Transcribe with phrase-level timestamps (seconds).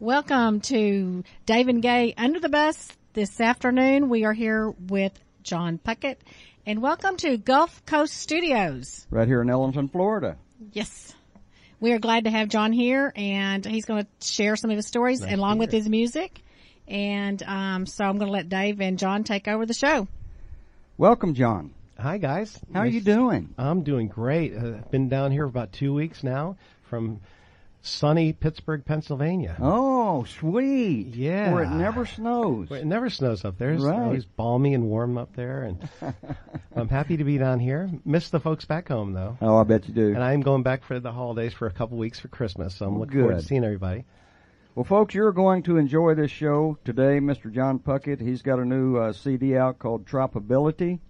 [0.00, 2.88] Welcome to Dave and Gay Under the Bus.
[3.14, 6.18] This afternoon we are here with John Puckett
[6.64, 9.08] and welcome to Gulf Coast Studios.
[9.10, 10.36] Right here in Ellenton, Florida.
[10.72, 11.16] Yes.
[11.80, 14.86] We are glad to have John here and he's going to share some of his
[14.86, 16.42] stories nice along with his music.
[16.86, 20.06] And, um, so I'm going to let Dave and John take over the show.
[20.96, 21.74] Welcome, John.
[21.98, 22.56] Hi guys.
[22.72, 22.92] How nice.
[22.92, 23.52] are you doing?
[23.58, 24.54] I'm doing great.
[24.54, 27.20] I've uh, been down here for about two weeks now from
[27.82, 29.56] sunny Pittsburgh, Pennsylvania.
[29.60, 31.14] Oh, sweet.
[31.14, 31.52] Yeah.
[31.52, 32.70] Where it never snows.
[32.70, 33.70] Where it never snows up there.
[33.70, 33.98] It's right.
[33.98, 35.62] always balmy and warm up there.
[35.62, 35.88] And
[36.76, 37.88] I'm happy to be down here.
[38.04, 39.36] Miss the folks back home though.
[39.40, 40.08] Oh, I bet you do.
[40.08, 42.74] And I'm going back for the holidays for a couple weeks for Christmas.
[42.74, 43.22] So I'm looking Good.
[43.22, 44.04] forward to seeing everybody.
[44.74, 47.18] Well, folks, you're going to enjoy this show today.
[47.18, 47.52] Mr.
[47.52, 51.00] John Puckett, he's got a new uh, CD out called Tropability.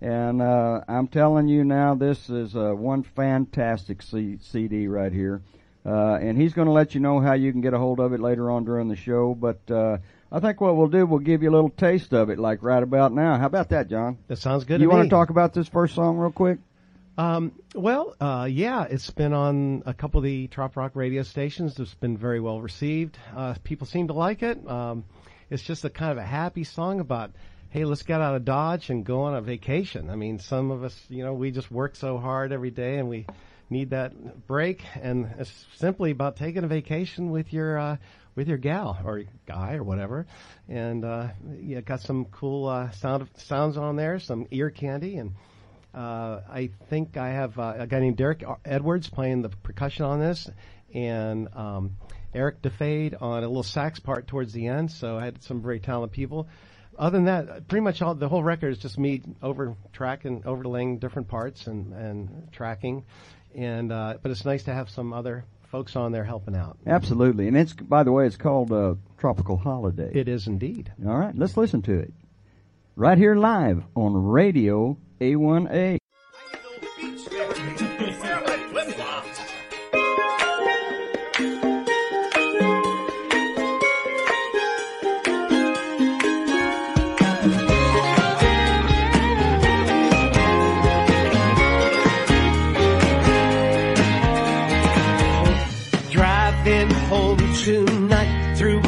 [0.00, 5.42] And uh, I'm telling you now, this is uh, one fantastic C- CD right here.
[5.84, 8.12] Uh, and he's going to let you know how you can get a hold of
[8.12, 9.34] it later on during the show.
[9.34, 9.98] But uh,
[10.30, 12.82] I think what we'll do, we'll give you a little taste of it, like right
[12.82, 13.38] about now.
[13.38, 14.18] How about that, John?
[14.28, 14.78] That sounds good.
[14.78, 16.58] Do you want to talk about this first song real quick?
[17.16, 21.78] Um, well, uh, yeah, it's been on a couple of the Trop Rock radio stations.
[21.78, 23.18] It's been very well received.
[23.36, 24.66] Uh, people seem to like it.
[24.68, 25.04] Um,
[25.50, 27.32] it's just a kind of a happy song about,
[27.70, 30.08] hey, let's get out of Dodge and go on a vacation.
[30.08, 33.08] I mean, some of us, you know, we just work so hard every day and
[33.08, 33.26] we
[33.70, 37.96] need that break, and it's simply about taking a vacation with your uh,
[38.34, 40.26] with your gal or guy or whatever.
[40.68, 45.32] And uh, yeah, got some cool uh, sound sounds on there, some ear candy, and
[45.94, 50.20] uh, I think I have uh, a guy named Derek Edwards playing the percussion on
[50.20, 50.48] this,
[50.94, 51.96] and um,
[52.34, 54.90] Eric DeFade on a little sax part towards the end.
[54.90, 56.48] So I had some very talented people.
[56.98, 60.98] Other than that, pretty much all the whole record is just me over tracking, overlaying
[60.98, 63.04] different parts and and tracking
[63.54, 66.78] and uh, but it's nice to have some other folks on there helping out.
[66.86, 70.10] Absolutely, and it's by the way, it's called uh, Tropical Holiday.
[70.12, 70.92] It is indeed.
[71.06, 72.12] All right, let's listen to it
[72.96, 75.99] right here live on Radio A1A.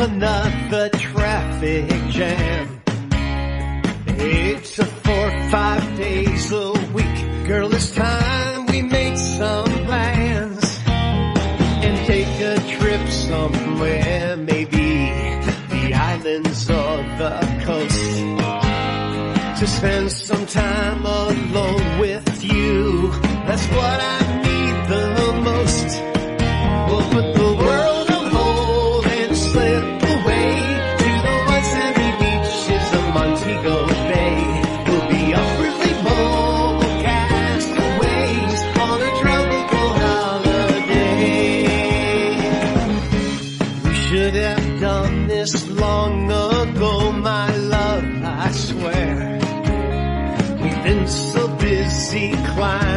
[0.03, 2.83] Another traffic jam.
[4.07, 7.47] It's a four, five days a week.
[7.47, 14.87] Girl, it's time we make some plans and take a trip somewhere, maybe
[15.71, 19.61] the islands or the coast.
[19.61, 23.11] To spend some time alone with you.
[23.47, 24.32] That's what I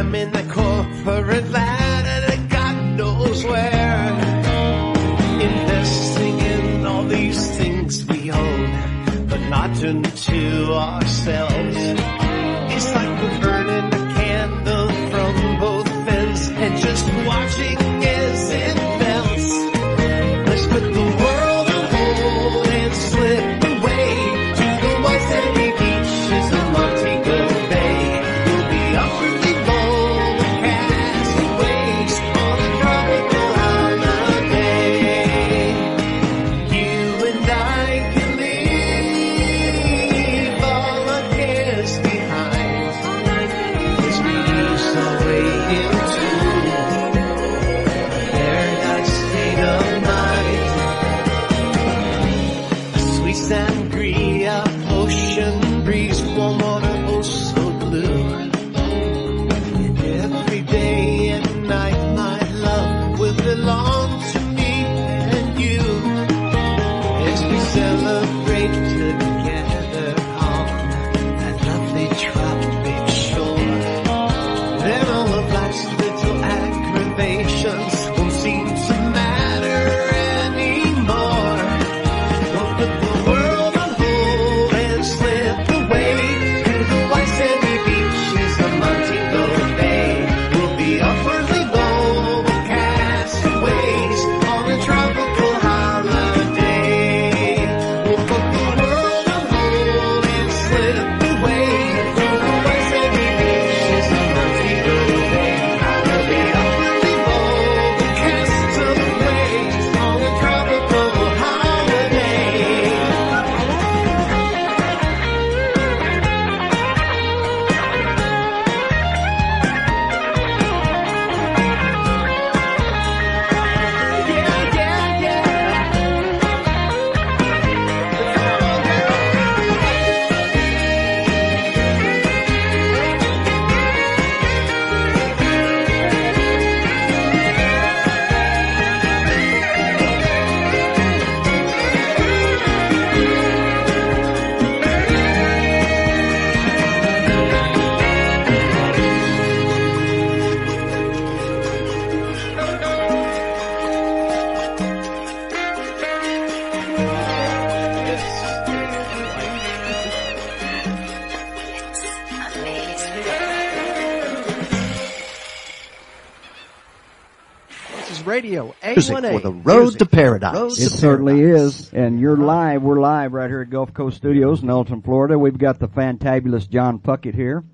[0.06, 1.65] climbing the corporate ladder
[168.36, 169.32] Radio, Music A1A.
[169.32, 170.54] for the road Music to paradise.
[170.54, 171.80] Road It to certainly paradise.
[171.80, 171.92] is.
[171.94, 172.82] And you're live.
[172.82, 175.38] We're live right here at Gulf Coast Studios in Ellenton, Florida.
[175.38, 177.64] We've got the fantabulous John Puckett here.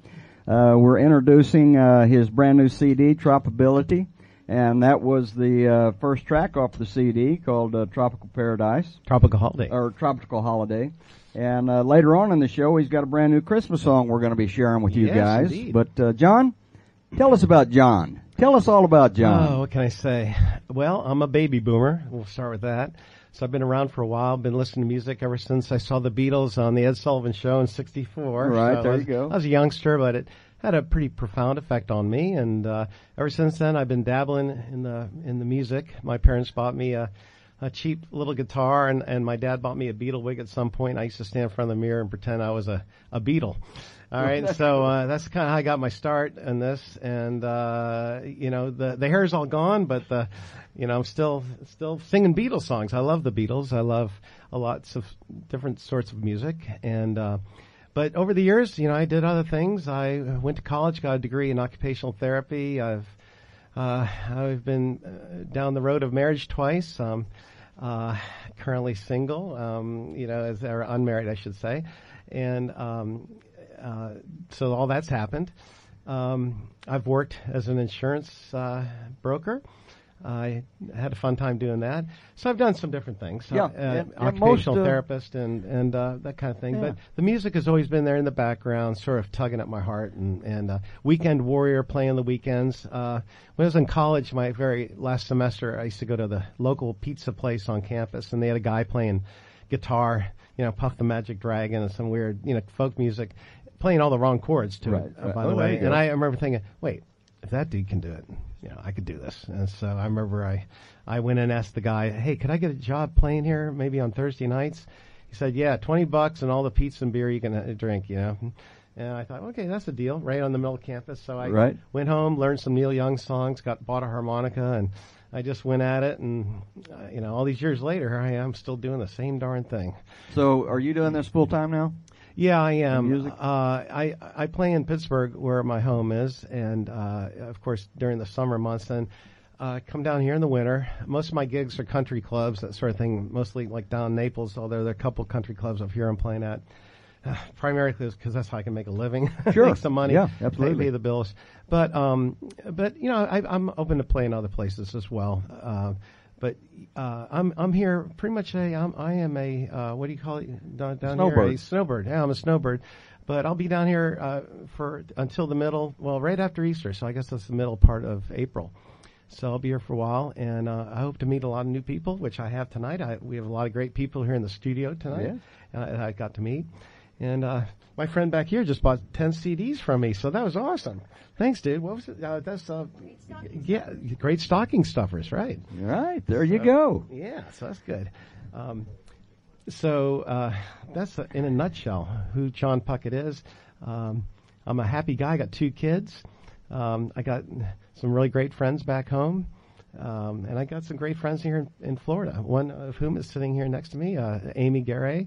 [0.46, 4.06] Uh, we're introducing uh, his brand new CD, Tropability.
[4.46, 9.40] And that was the uh, first track off the CD called uh, Tropical Paradise Tropical
[9.40, 9.68] Holiday.
[9.68, 10.92] or Tropical Holiday.
[11.34, 14.20] And uh, later on in the show, he's got a brand new Christmas song we're
[14.20, 15.50] going to be sharing with you Yes, guys.
[15.50, 15.72] indeed.
[15.72, 16.54] But uh, John,
[17.16, 18.20] tell us about John.
[18.38, 19.48] Tell us all about John.
[19.52, 20.34] Oh, what can I say?
[20.68, 22.02] Well, I'm a baby boomer.
[22.10, 22.92] We'll start with that.
[23.32, 24.36] So I've been around for a while.
[24.36, 27.60] Been listening to music ever since I saw the Beatles on the Ed Sullivan Show
[27.60, 28.48] in '64.
[28.50, 29.30] Right, So there I you was- go.
[29.30, 30.28] I was a youngster, but it
[30.58, 32.32] had a pretty profound effect on me.
[32.32, 32.86] And uh,
[33.16, 35.94] ever since then, I've been dabbling in the in the music.
[36.02, 37.10] My parents bought me a
[37.60, 40.68] a cheap little guitar, and, and my dad bought me a Beatle wig at some
[40.70, 40.98] point.
[40.98, 43.20] I used to stand in front of the mirror and pretend I was a, a
[43.20, 43.56] Beatle.
[44.12, 47.42] All right, so uh, that's kind of how I got my start in this, and
[47.42, 50.28] uh, you know the the hair's all gone, but the
[50.76, 52.92] you know I'm still still singing Beatles songs.
[52.92, 53.72] I love the Beatles.
[53.72, 54.12] I love
[54.52, 55.06] a lots of
[55.48, 57.38] different sorts of music, and uh,
[57.94, 59.88] but over the years, you know, I did other things.
[59.88, 62.82] I went to college, got a degree in occupational therapy.
[62.82, 63.06] I've
[63.74, 67.00] uh, I've been uh, down the road of marriage twice.
[67.00, 67.24] Um,
[67.80, 68.18] uh,
[68.58, 71.84] currently single, um, you know, as or unmarried, I should say,
[72.30, 73.28] and um,
[73.82, 74.10] uh,
[74.50, 75.50] so all that's happened.
[76.06, 78.84] Um, I've worked as an insurance uh,
[79.22, 79.62] broker.
[80.24, 80.62] I
[80.94, 82.04] had a fun time doing that.
[82.36, 83.44] So I've done some different things.
[83.50, 86.74] Yeah, uh, and- and occupational most, uh, therapist and and uh, that kind of thing.
[86.74, 86.80] Yeah.
[86.80, 89.80] But the music has always been there in the background, sort of tugging at my
[89.80, 90.14] heart.
[90.14, 92.86] And and uh, weekend warrior, playing the weekends.
[92.86, 93.20] Uh,
[93.56, 96.44] when I was in college, my very last semester, I used to go to the
[96.58, 99.24] local pizza place on campus, and they had a guy playing
[99.70, 100.26] guitar,
[100.56, 103.30] you know, Puff the Magic Dragon and some weird, you know, folk music,
[103.82, 105.14] playing all the wrong chords to Right, it.
[105.20, 105.34] uh, right.
[105.34, 107.02] by Oh, the way, and I remember thinking, wait,
[107.42, 108.24] if that dude can do it,
[108.62, 109.44] you know, I could do this.
[109.48, 110.66] And so I remember I,
[111.04, 113.98] I went and asked the guy, hey, could I get a job playing here, maybe
[113.98, 114.86] on Thursday nights?
[115.28, 118.08] He said, yeah, twenty bucks and all the pizza and beer you can uh, drink,
[118.08, 118.36] you know.
[118.96, 121.20] And I thought, okay, that's a deal, right on the middle of campus.
[121.20, 121.76] So I Right.
[121.92, 124.90] went home, learned some Neil Young songs, got bought a harmonica, and
[125.32, 126.20] I just went at it.
[126.20, 126.62] And
[126.92, 129.96] uh, you know, all these years later, I am still doing the same darn thing.
[130.34, 131.94] So, are you doing this full time now?
[132.34, 133.08] Yeah, I am.
[133.10, 133.32] music?
[133.38, 133.42] Uh,
[133.90, 138.26] I I play in Pittsburgh, where my home is, and uh, of course during the
[138.26, 138.86] summer months.
[138.86, 139.08] Then
[139.60, 140.88] uh, come down here in the winter.
[141.06, 143.28] Most of my gigs are country clubs, that sort of thing.
[143.32, 146.16] Mostly like down in Naples, although there are a couple country clubs up here I'm
[146.16, 146.60] playing at.
[147.24, 149.66] Uh, primarily because that's how I can make a living, Sure.
[149.66, 150.86] make some money, Yeah, pay- absolutely.
[150.86, 151.32] pay the bills.
[151.68, 152.36] But um,
[152.68, 155.44] but you know, I, I'm open to playing other places as well.
[155.62, 155.94] Uh,
[156.42, 156.56] but
[156.96, 160.18] uh, I'm I'm here pretty much a I'm, I am a uh, what do you
[160.18, 162.06] call it down, down here a snowbird.
[162.06, 162.82] Yeah, I'm a snowbird.
[163.24, 164.40] But I'll be down here uh,
[164.76, 165.94] for until the middle.
[165.98, 168.72] Well, right after Easter, so I guess that's the middle part of April.
[169.28, 171.60] So I'll be here for a while, and uh, I hope to meet a lot
[171.60, 173.00] of new people, which I have tonight.
[173.00, 175.38] I, we have a lot of great people here in the studio tonight.
[175.72, 176.66] Uh, that I got to meet,
[177.20, 177.62] and uh,
[177.96, 181.00] my friend back here just bought ten CDs from me, so that was awesome.
[181.38, 181.80] Thanks, dude.
[181.82, 182.22] What was it?
[182.22, 182.86] Uh, that's uh,
[183.52, 185.58] yeah, great stocking stuffers, right?
[185.74, 187.06] Right there, you go.
[187.10, 188.10] Yeah, so that's good.
[188.52, 188.86] Um,
[189.68, 190.54] so uh,
[190.94, 192.04] that's uh, in a nutshell
[192.34, 193.42] who John Puckett is.
[193.84, 194.26] Um,
[194.66, 195.32] I'm a happy guy.
[195.32, 196.22] I got two kids.
[196.70, 197.44] Um, I got
[197.94, 199.46] some really great friends back home.
[199.98, 202.32] Um, and I got some great friends here in, in Florida.
[202.40, 205.26] One of whom is sitting here next to me, uh, Amy Garay,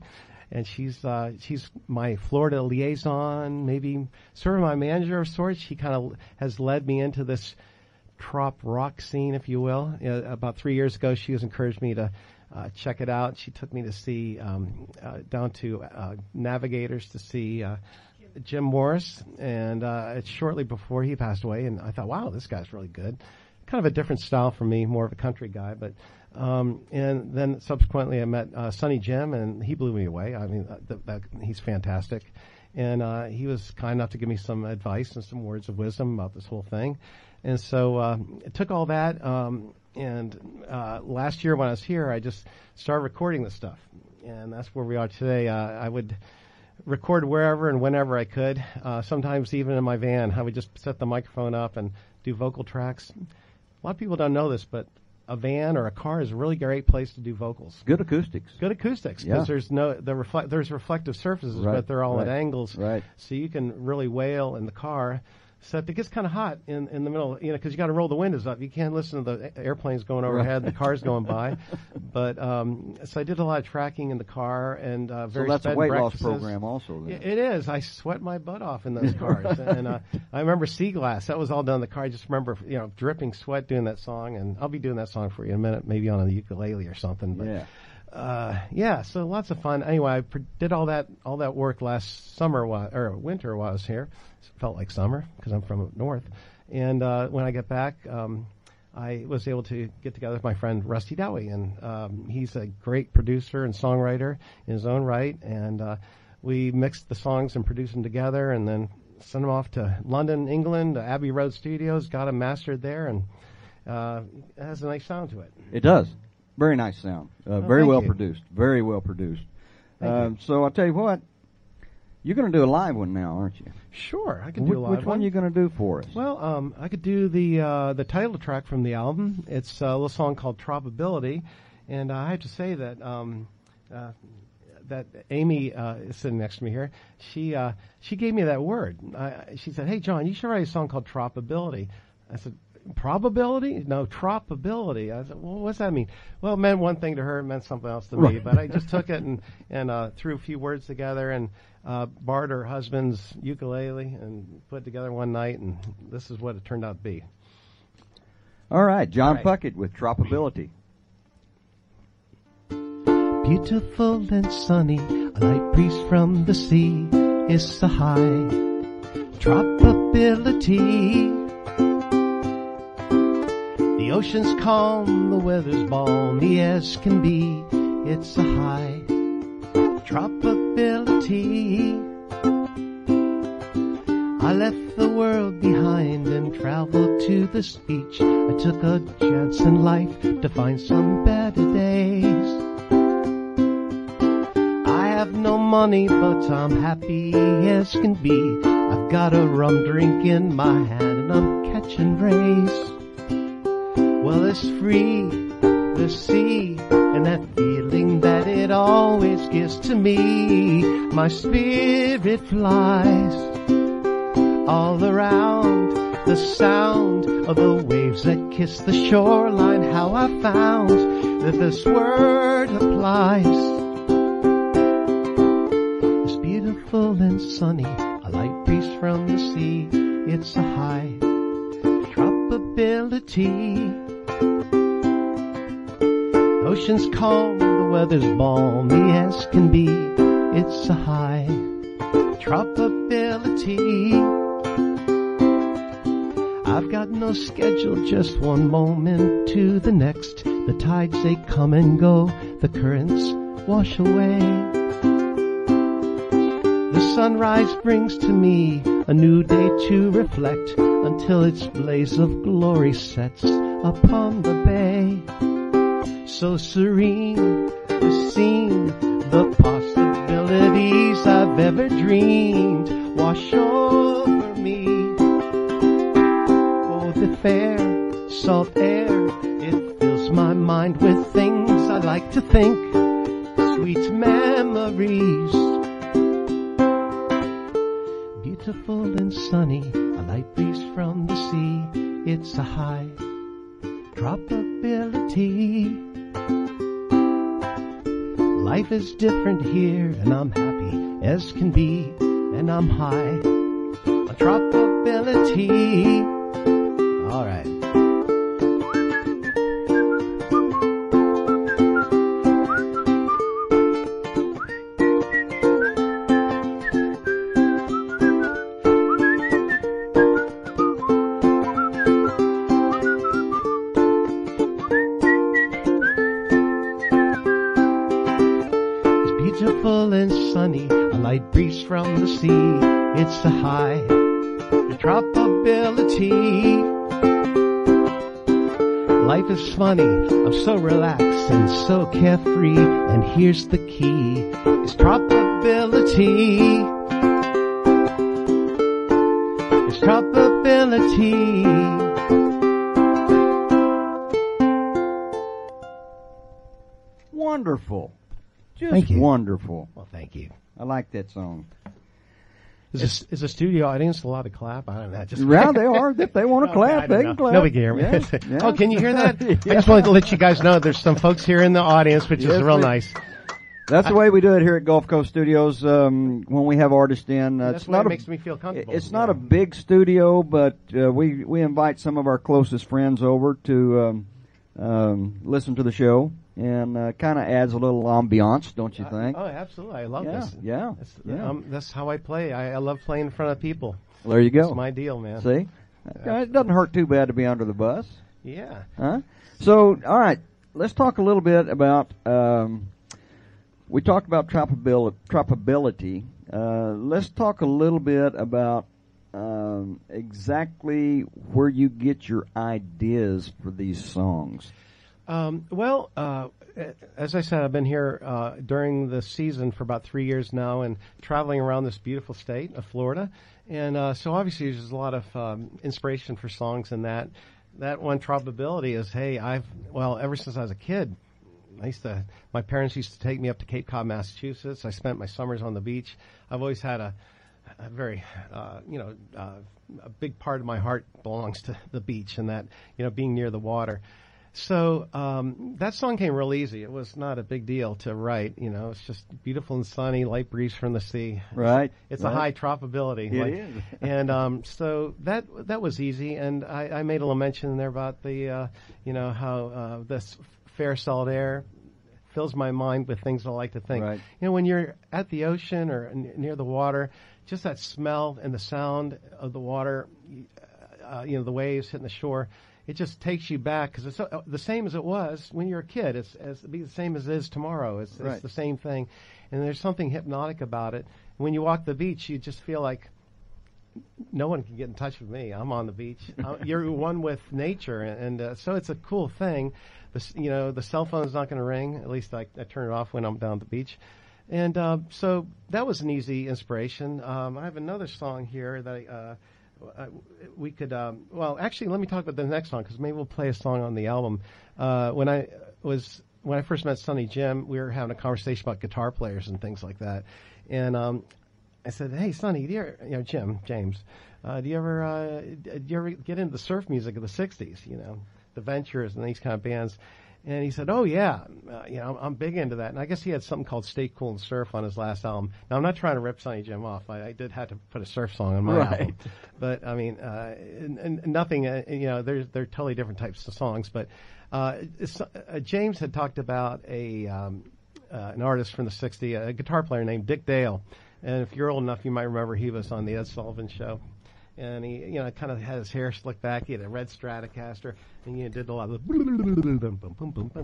[0.55, 5.59] and she's uh, she's my Florida liaison, maybe sort of my manager of sorts.
[5.59, 7.55] She kind of has led me into this
[8.17, 9.99] trop rock scene, if you will.
[10.01, 12.09] About three years ago, she has encouraged me to
[12.55, 13.37] uh, check it out.
[13.37, 17.75] She took me to see um, uh, down to uh, Navigators to see uh,
[18.41, 21.65] Jim Morris, and uh, it's shortly before he passed away.
[21.65, 23.17] And I thought, wow, this guy's really good.
[23.67, 25.91] Kind of a different style for me, more of a country guy, but.
[26.35, 30.35] Um, and then subsequently, I met uh, Sonny Jim, and he blew me away.
[30.35, 32.23] I mean, uh, that, he's fantastic,
[32.75, 35.77] and uh, he was kind enough to give me some advice and some words of
[35.77, 36.97] wisdom about this whole thing.
[37.43, 39.23] And so uh, it took all that.
[39.23, 43.79] Um, and uh, last year when I was here, I just started recording the stuff,
[44.25, 45.47] and that's where we are today.
[45.47, 46.17] Uh, I would
[46.85, 48.63] record wherever and whenever I could.
[48.83, 51.91] Uh, sometimes even in my van, I would just set the microphone up and
[52.23, 53.11] do vocal tracks.
[53.11, 54.87] A lot of people don't know this, but
[55.27, 57.81] a van or a car is a really great place to do vocals.
[57.85, 58.51] Good acoustics.
[58.59, 59.45] Good acoustics because Yeah.
[59.53, 63.03] there's no the reflect there's reflective surfaces, Right, but they're all at angles, right.
[63.17, 65.21] So you can really wail in the car.
[65.65, 67.87] Except it gets kind of hot in, in the middle, you know, because you got
[67.87, 68.61] to roll the windows up.
[68.61, 71.57] You can't listen to the airplanes going overhead, the cars going by.
[72.13, 75.43] But um, so I did a lot of tracking in the car and uh, So
[75.47, 76.99] that's a weight loss program also.
[76.99, 77.19] Then.
[77.19, 77.67] It is.
[77.67, 79.99] I sweat my butt off in those cars, and uh,
[80.31, 81.25] I remember Sea Glass.
[81.25, 82.03] That was all done in the car.
[82.03, 85.09] I just remember, you know, dripping sweat doing that song, and I'll be doing that
[85.09, 87.33] song for you in a minute, maybe on a ukulele or something.
[87.33, 87.65] But, Yeah.
[88.13, 89.01] uh, yeah.
[89.01, 89.81] So lots of fun.
[89.81, 93.69] Anyway, I pr- did all that all that work last summer while, or winter while
[93.69, 94.09] I was here.
[94.59, 96.23] Felt like summer because I'm from up north.
[96.71, 98.47] And uh, when I get back, um,
[98.95, 102.65] I was able to get together with my friend Rusty Dowie, and um, he's a
[102.65, 104.37] great producer and songwriter
[104.67, 105.37] in his own right.
[105.43, 105.97] And uh,
[106.41, 110.47] we mixed the songs and produced them together, and then sent them off to London,
[110.47, 113.23] England, to Abbey Road Studios, got them mastered there, and
[113.87, 114.21] uh,
[114.57, 115.53] it has a nice sound to it.
[115.71, 116.07] It does.
[116.57, 117.29] Very nice sound.
[117.45, 118.07] Uh, very Oh, thank well you.
[118.07, 118.41] produced.
[118.53, 119.43] Very well produced.
[120.01, 121.21] Um, so I'll tell you what.
[122.25, 123.71] You're going to do a live one now, aren't you?
[123.91, 124.97] Sure, I can Which, do a live one.
[124.97, 126.07] which one are you going to do for us?
[126.15, 129.45] Well, um, I could do the uh, the title track from the album.
[129.47, 131.43] It's a little song called "Tropability,"
[131.87, 133.47] and I have to say that um,
[133.93, 134.13] uh,
[134.87, 136.89] that Amy uh, is sitting next to me here.
[137.19, 138.97] She uh, she gave me that word.
[139.15, 141.89] I, she said, "Hey, John, you should write a song called Tropability."
[142.33, 142.57] I said,
[142.95, 143.83] "Probability?
[143.85, 146.07] No, Tropability." I said, "Well, what's that mean?"
[146.41, 148.35] Well, it meant one thing to her, it meant something else to me.
[148.35, 148.43] Right.
[148.43, 151.49] But I just took it and and uh, threw a few words together and
[151.85, 155.77] uh, borrowed her husband's ukulele and put it together one night, and
[156.11, 157.23] this is what it turned out to be.
[158.71, 159.61] All right, John All right.
[159.61, 160.69] Puckett with Tropability.
[162.69, 167.07] Beautiful and sunny, a light breeze from the sea
[167.47, 168.17] is the high
[169.37, 171.44] tropability.
[174.15, 177.61] Ocean's calm, the weather's balmy as can be.
[178.09, 179.01] It's a high
[180.07, 181.99] tropability.
[184.41, 188.21] I left the world behind and traveled to this beach.
[188.21, 192.47] I took a chance in life to find some better days.
[194.87, 197.33] I have no money, but I'm happy
[197.67, 198.61] as can be.
[198.63, 202.94] I've got a rum drink in my hand and I'm catching rays.
[204.25, 205.29] Well, it's free,
[205.61, 210.81] the sea, and that feeling that it always gives to me.
[211.13, 213.35] My spirit flies
[214.67, 215.91] all around
[216.25, 219.83] the sound of the waves that kiss the shoreline.
[219.83, 220.89] How I found
[221.43, 223.45] that this word applies.
[226.25, 229.87] It's beautiful and sunny, a light breeze from the sea.
[230.33, 231.13] It's a high
[232.11, 234.04] tropability.
[236.75, 239.87] Ocean's calm, the weather's balmy as can be.
[240.59, 241.45] It's a high
[242.43, 244.11] tropability.
[246.65, 250.43] I've got no schedule, just one moment to the next.
[250.43, 252.29] The tides they come and go,
[252.59, 253.23] the currents
[253.65, 254.39] wash away.
[256.91, 262.91] The sunrise brings to me a new day to reflect until its blaze of glory
[262.91, 265.54] sets upon the bay.
[266.39, 268.87] So serene, the scene,
[269.29, 274.85] the possibilities I've ever dreamed wash over me.
[276.91, 277.79] Oh, the fair,
[278.29, 279.27] salt air,
[279.61, 282.75] it fills my mind with things I like to think,
[283.77, 285.53] sweet memories.
[288.43, 293.07] Beautiful and sunny, a light breeze from the sea, it's a high
[294.15, 296.14] tropability.
[298.65, 303.37] Life is different here, and I'm happy as can be, and I'm high
[304.09, 305.69] on tropability.
[307.31, 307.45] All
[332.25, 333.21] the sea.
[333.21, 334.01] It's a high
[334.99, 336.31] probability.
[339.25, 342.77] Life is funny, I'm so relaxed and so carefree.
[342.77, 344.51] And here's the key,
[344.83, 346.57] it's probability.
[349.87, 351.63] It's probability.
[357.31, 358.11] Wonderful.
[358.75, 359.19] Just Thank you.
[359.19, 359.89] wonderful.
[359.95, 360.49] Well, thank you.
[360.77, 361.65] I like that song.
[362.95, 364.89] Is this, is the studio audience allowed to clap?
[364.89, 365.25] I don't know.
[365.25, 366.13] Just Yeah, they are.
[366.17, 367.53] If they want to clap, I they can clap.
[367.53, 368.03] Nobody can hear me.
[368.03, 368.59] Yeah, yeah.
[368.61, 369.41] Oh, can you hear that?
[369.41, 372.29] I just wanted to let you guys know there's some folks here in the audience,
[372.29, 373.13] which Yes, is real we- nice.
[373.87, 375.85] That's the way we do it here at Gulf Coast Studios.
[375.85, 378.57] Um, when we have artists in, uh, That's it's not it a, makes me feel
[378.57, 378.91] comfortable.
[378.95, 383.21] It's not a big studio, but uh, we we invite some of our closest friends
[383.21, 384.27] over to um,
[384.79, 389.05] um, listen to the show, and uh, kind of adds a little ambiance, don't you
[389.11, 389.35] think?
[389.37, 389.95] Oh, absolutely.
[390.01, 390.55] I love yeah, this.
[390.61, 391.49] yeah, That's, yeah.
[391.49, 392.53] um, that's how I play.
[392.53, 393.95] I, I love playing in front of people.
[394.25, 394.63] there you go.
[394.63, 395.41] That's my deal, man.
[395.41, 395.67] See,
[396.25, 398.07] Uh, it doesn't hurt too bad to be under the bus,
[398.43, 398.83] Yeah.
[398.97, 399.21] huh?
[399.59, 400.39] So, all right,
[400.73, 402.13] let's talk a little bit about.
[402.25, 402.87] Um,
[403.89, 406.23] we talked about tropability.
[406.51, 408.85] Uh, let's talk a little bit about
[409.33, 414.71] um, exactly where you get your ideas for these songs.
[415.27, 416.49] Um, well, uh,
[417.17, 420.81] as I said, I've been here uh, during the season for about three years now,
[420.81, 423.31] and traveling around this beautiful state of Florida.
[423.67, 427.29] And uh, so, obviously, there's a lot of um, inspiration for songs in that.
[427.79, 431.15] That one tropability is, hey, I've well, ever since I was a kid,
[431.81, 432.23] I used to.
[432.53, 434.85] My parents used to take me up to Cape Cod, Massachusetts.
[434.85, 436.15] I spent my summers on the beach.
[436.49, 437.13] I've always had a,
[437.79, 439.55] a very, uh, you know, uh,
[440.03, 442.65] a big part of my heart belongs to the beach and that,
[442.97, 444.01] you know, being near the water.
[444.55, 446.81] So um, that song came real easy.
[446.81, 448.53] It was not a big deal to write.
[448.57, 451.41] You know, it's just beautiful and sunny, light breeze from the sea.
[451.53, 451.91] Right.
[452.09, 452.31] It's right.
[452.31, 453.33] a high tropability.
[453.33, 453.83] It like- is.
[454.01, 456.35] and um, so that that was easy.
[456.35, 458.67] And I, I made a little mention there about the, uh,
[459.03, 460.37] you know, how uh, this
[460.77, 461.65] fair salt air
[462.33, 464.05] fills my mind with things I like to think.
[464.05, 464.19] Right.
[464.39, 467.11] You know, when you're at the ocean or n- near the water,
[467.45, 470.07] just that smell and the sound of the water,
[471.03, 472.47] uh, you know, the waves hitting the shore,
[472.87, 475.79] it just takes you back because it's uh, the same as it was when you're
[475.79, 476.15] a kid.
[476.15, 477.99] It's, be the same as it is tomorrow.
[477.99, 478.33] It's, Right.
[478.33, 479.07] it's the same thing,
[479.51, 481.05] and there's something hypnotic about it.
[481.37, 483.09] When you walk the beach, you just feel like
[484.31, 485.51] no one can get in touch with me.
[485.51, 486.21] I'm on the beach.
[486.63, 489.73] you're one with nature, and, and uh, so it's a cool thing.
[490.13, 491.95] The, you know, the cell phone's not going to ring.
[491.95, 493.97] At least I, I turn it off when I'm down at the beach.
[494.49, 497.21] And uh, so that was an easy inspiration.
[497.23, 499.35] Um, I have another song here that I, uh,
[499.97, 500.07] uh,
[500.55, 500.93] we could.
[500.93, 503.53] Um, well, actually, let me talk about the next song because maybe we'll play a
[503.53, 504.41] song on the album.
[504.77, 505.47] Uh, when I
[505.83, 509.47] was when I first met Sonny Jim, we were having a conversation about guitar players
[509.47, 510.23] and things like that.
[510.69, 511.23] And um,
[511.85, 514.03] I said, "Hey, Sonny, do you, know Jim James,
[514.43, 517.27] uh, do you ever uh, do you ever get into the surf music of the
[517.27, 517.85] '60s?
[517.85, 518.19] You know,
[518.53, 519.97] the Ventures and these kind of bands?"
[520.47, 523.23] And he said, "Oh yeah, uh, you know, I'm big into that." And I guess
[523.23, 525.51] he had something called "Stay Cool and Surf" on his last album.
[525.71, 527.09] Now I'm not trying to rip Sonny Jim off.
[527.09, 528.99] I, I did have to put a surf song on my Right.
[529.01, 529.15] album,
[529.59, 531.65] but I mean, uh, and, and nothing.
[531.65, 533.89] Uh, you know, there's they're totally different types of songs.
[533.89, 534.07] But
[534.51, 534.77] uh,
[535.49, 537.71] uh, James had talked about a um,
[538.11, 540.83] uh, an artist from the '60s, a guitar player named Dick Dale.
[541.23, 543.99] And if you're old enough, you might remember he was on the Ed Sullivan Show.
[544.57, 546.65] And he, you know, kind of had his hair slicked back.
[546.67, 549.13] He had a red Stratocaster, and he did a lot of the,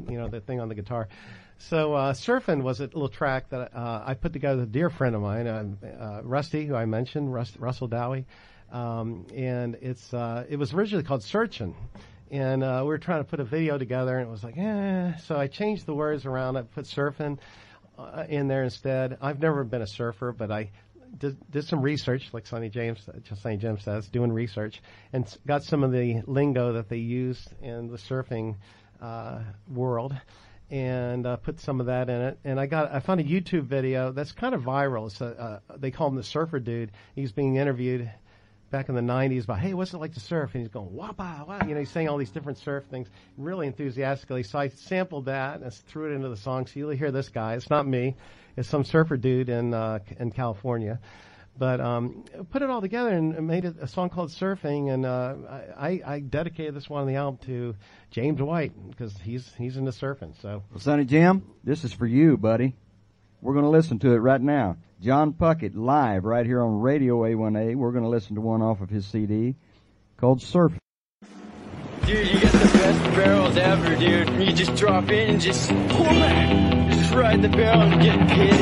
[0.09, 1.09] you know, the thing on the guitar.
[1.57, 4.89] So uh, "Surfing" was a little track that uh, I put together with a dear
[4.89, 8.25] friend of mine, uh, uh, Rusty, who I mentioned, Rust, Russell Dowie,
[8.71, 11.75] um, and it's uh, it was originally called "Searching."
[12.31, 15.17] And uh, we were trying to put a video together, and it was like, eh.
[15.17, 16.55] So I changed the words around.
[16.55, 17.39] I put surfing
[17.99, 19.17] uh, in there instead.
[19.21, 20.71] I've never been a surfer, but I
[21.17, 23.07] did, did some research, like Sonny James,
[23.41, 24.81] Sonny James says, doing research,
[25.13, 28.55] and got some of the lingo that they use in the surfing
[29.01, 30.15] uh, world,
[30.69, 32.39] and uh, put some of that in it.
[32.43, 35.07] And I got, I found a YouTube video that's kind of viral.
[35.07, 36.91] It's a, uh, they call him the Surfer Dude.
[37.15, 38.09] He's being interviewed
[38.71, 40.51] back in the 90s about, hey, what's it like to surf?
[40.53, 41.59] And he's going, wapa, wow.
[41.67, 44.43] You know, he's saying all these different surf things really enthusiastically.
[44.43, 46.65] So I sampled that and threw it into the song.
[46.65, 47.55] So you'll hear this guy.
[47.55, 48.15] It's not me.
[48.57, 50.99] It's some surfer dude in, uh, in California.
[51.57, 54.91] But um, put it all together and made it a song called Surfing.
[54.91, 55.35] And uh,
[55.77, 57.75] I, I dedicated this one on the album to
[58.09, 60.39] James White because he's, he's into surfing.
[60.41, 62.75] So Well, Sonny Jim, this is for you, buddy.
[63.41, 64.77] We're going to listen to it right now.
[65.01, 67.75] John Puckett live right here on Radio A1A.
[67.75, 69.55] We're going to listen to one off of his CD
[70.17, 70.77] called "Surfing."
[72.05, 74.29] Dude, you got the best barrels ever, dude.
[74.41, 76.80] You just drop in and just pull back.
[77.11, 78.57] Just ride the barrel and get pitted.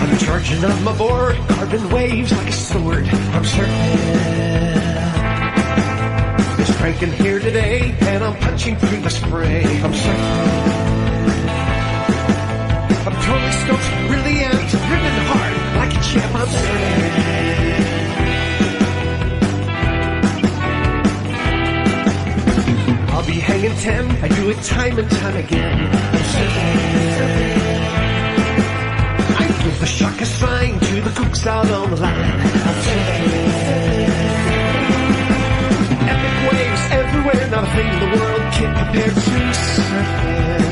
[0.00, 3.06] I'm charging up my board, carving waves like a sword.
[3.06, 4.71] I'm surfing.
[6.82, 9.62] This drinking here today, and I'm punching through the spray.
[9.62, 10.66] I'm surfing.
[13.06, 16.34] I'm totally stoked, really amped, ripping hard like a champ.
[16.34, 17.12] I'm surfing.
[23.10, 25.88] I'll be hanging ten, I do it time and time again.
[25.88, 27.60] I'm surfing.
[29.38, 32.40] I give the shaka sign to the cooks out on the line.
[32.40, 33.91] I'm surfing.
[37.32, 39.20] Everywhere, not a thing in the world can compare to
[39.52, 40.71] surfing.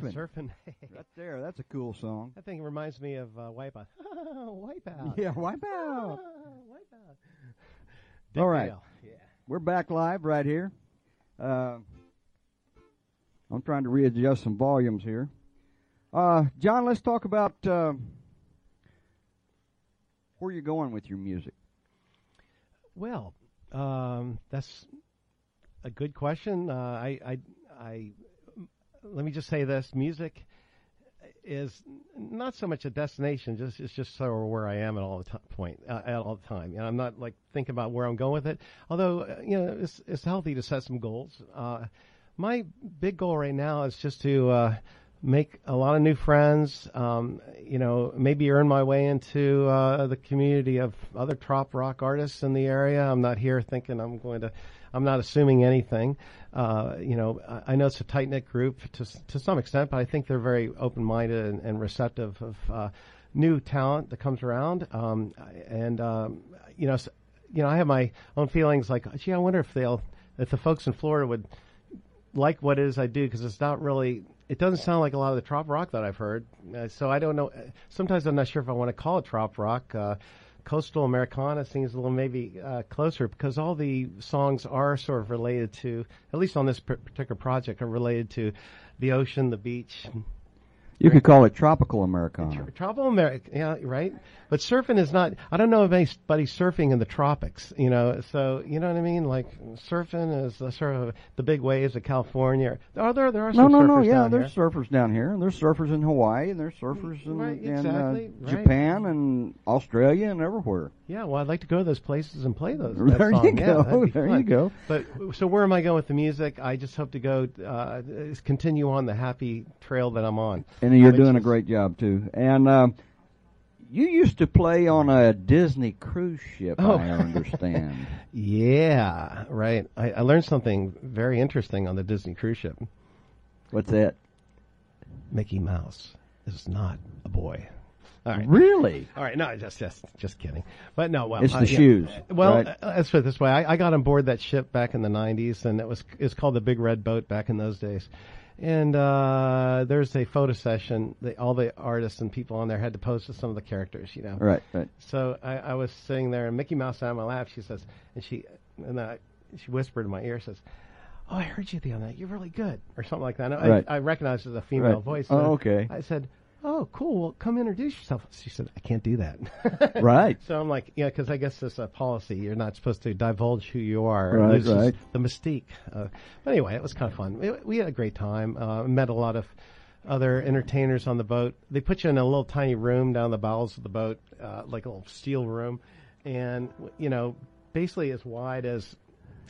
[0.00, 0.14] Surfing.
[0.14, 0.50] Surfing.
[0.94, 2.32] Right there, that's a cool song.
[2.34, 3.86] that thing reminds me of uh, Wipeout.
[4.36, 5.16] Wipeout.
[5.16, 6.18] Yeah, wipe out.
[6.70, 7.16] Wipeout.
[8.32, 8.72] Big All right.
[9.04, 9.12] Yeah.
[9.46, 10.72] We're back live right here.
[11.38, 11.78] Uh,
[13.50, 15.28] I'm trying to readjust some volumes here.
[16.12, 17.92] Uh, John, let's talk about uh,
[20.38, 21.54] where you're going with your music.
[22.94, 23.34] Well,
[23.72, 24.86] um, that's
[25.84, 26.70] a good question.
[26.70, 27.38] Uh, I, I,
[27.78, 28.10] I,
[29.02, 30.46] let me just say this: music
[31.44, 31.82] is
[32.16, 35.18] not so much a destination; just it's just sort of where I am at all
[35.18, 36.74] the time, point uh, at all the time.
[36.76, 38.60] And I'm not like thinking about where I'm going with it.
[38.88, 41.42] Although uh, you know, it's it's healthy to set some goals.
[41.54, 41.86] Uh,
[42.36, 42.64] my
[43.00, 44.74] big goal right now is just to uh,
[45.22, 46.88] make a lot of new friends.
[46.94, 52.02] Um, you know, maybe earn my way into uh, the community of other trop rock
[52.02, 53.02] artists in the area.
[53.02, 54.52] I'm not here thinking I'm going to.
[54.92, 56.16] I'm not assuming anything.
[56.52, 59.90] Uh, you know, I, I know it's a tight knit group to to some extent,
[59.90, 62.88] but I think they're very open minded and, and receptive of uh,
[63.34, 64.86] new talent that comes around.
[64.92, 65.32] Um,
[65.68, 66.40] and um,
[66.76, 67.08] you know, s-
[67.52, 68.90] you know, I have my own feelings.
[68.90, 70.02] Like, gee, I wonder if they'll,
[70.38, 71.46] if the folks in Florida would
[72.34, 74.22] like what it is I do because it's not really.
[74.48, 76.44] It doesn't sound like a lot of the trop rock that I've heard.
[76.76, 77.52] Uh, so I don't know.
[77.88, 79.94] Sometimes I'm not sure if I want to call it trop rock.
[79.94, 80.16] Uh,
[80.70, 85.28] Coastal Americana seems a little maybe uh, closer because all the songs are sort of
[85.28, 88.52] related to, at least on this particular project, are related to
[89.00, 90.06] the ocean, the beach,
[91.00, 92.70] You could call it tropical Americana.
[92.72, 94.12] Tropical America, yeah, right.
[94.50, 95.32] But surfing is not.
[95.50, 97.72] I don't know of anybody surfing in the tropics.
[97.78, 99.24] You know, so you know what I mean.
[99.24, 99.46] Like
[99.88, 102.78] surfing is the sort of the big waves of California.
[102.96, 103.30] Are there?
[103.32, 104.00] There are No, some no, surfers no.
[104.02, 104.68] Yeah, there's here.
[104.70, 105.36] surfers down here.
[105.38, 108.50] There's surfers in Hawaii, and there's surfers in, Right, in exactly, uh, right.
[108.50, 110.90] Japan and Australia and everywhere.
[111.06, 112.96] Yeah, well, I'd like to go to those places and play those.
[112.96, 113.56] There you song.
[113.58, 114.70] Yeah, go, there you go.
[114.86, 116.58] But so where am I going with the music?
[116.60, 118.02] I just hope to go uh,
[118.44, 120.64] continue on the happy trail that I'm on.
[120.82, 122.28] And you're doing a great job too.
[122.34, 122.94] And um,
[123.90, 126.96] you used to play on a Disney cruise ship, Oh.
[126.98, 128.06] I understand.
[128.32, 129.88] Yeah, right.
[129.96, 132.76] I, I learned something very interesting on the Disney cruise ship.
[133.72, 134.14] What's that?
[135.32, 136.14] Mickey Mouse
[136.46, 137.68] is not a boy.
[138.24, 138.46] All right.
[138.46, 139.08] Really?
[139.16, 140.62] All right, no, just just just kidding.
[140.94, 141.76] But no, well, It's uh, the yeah.
[141.76, 142.66] shoes, Well, right?
[142.68, 145.02] uh, let's put it this way: I, I got on board that ship back in
[145.02, 148.08] the '90s, and it was it's called the Big Red Boat back in those days.
[148.60, 151.14] And uh, there's a photo session.
[151.22, 153.62] They, all the artists and people on there had to pose to some of the
[153.62, 154.36] characters, you know.
[154.38, 154.88] Right, right.
[154.98, 157.48] So I, I was sitting there, and Mickey Mouse sat on my lap.
[157.54, 157.82] She says,
[158.14, 158.44] and she
[158.76, 159.18] and I,
[159.56, 160.60] she whispered in my ear, says,
[161.30, 162.18] "Oh, I heard you the other night.
[162.18, 163.50] You're really good," or something like that.
[163.50, 163.84] And Right.
[163.88, 165.02] I, I recognized it as a female Right.
[165.04, 165.26] voice.
[165.30, 165.86] Oh, okay.
[165.88, 166.28] I said,
[166.62, 167.20] "Oh, cool.
[167.20, 169.38] Well, come introduce yourself." She said, "I can't do that."
[170.02, 170.38] Right.
[170.46, 172.36] So I'm like, yeah, because I guess it's a policy.
[172.36, 174.36] You're not supposed to divulge who you are.
[174.36, 174.94] Right, right.
[175.12, 175.64] The mystique.
[175.92, 176.06] Uh,
[176.44, 177.38] but anyway, it was kind of fun.
[177.38, 178.56] We, we had a great time.
[178.56, 179.46] Uh, met a lot of
[180.08, 181.54] other entertainers on the boat.
[181.70, 184.62] They put you in a little tiny room down the bowels of the boat, uh,
[184.66, 185.80] like a little steel room,
[186.24, 187.36] and you know,
[187.72, 188.96] basically as wide as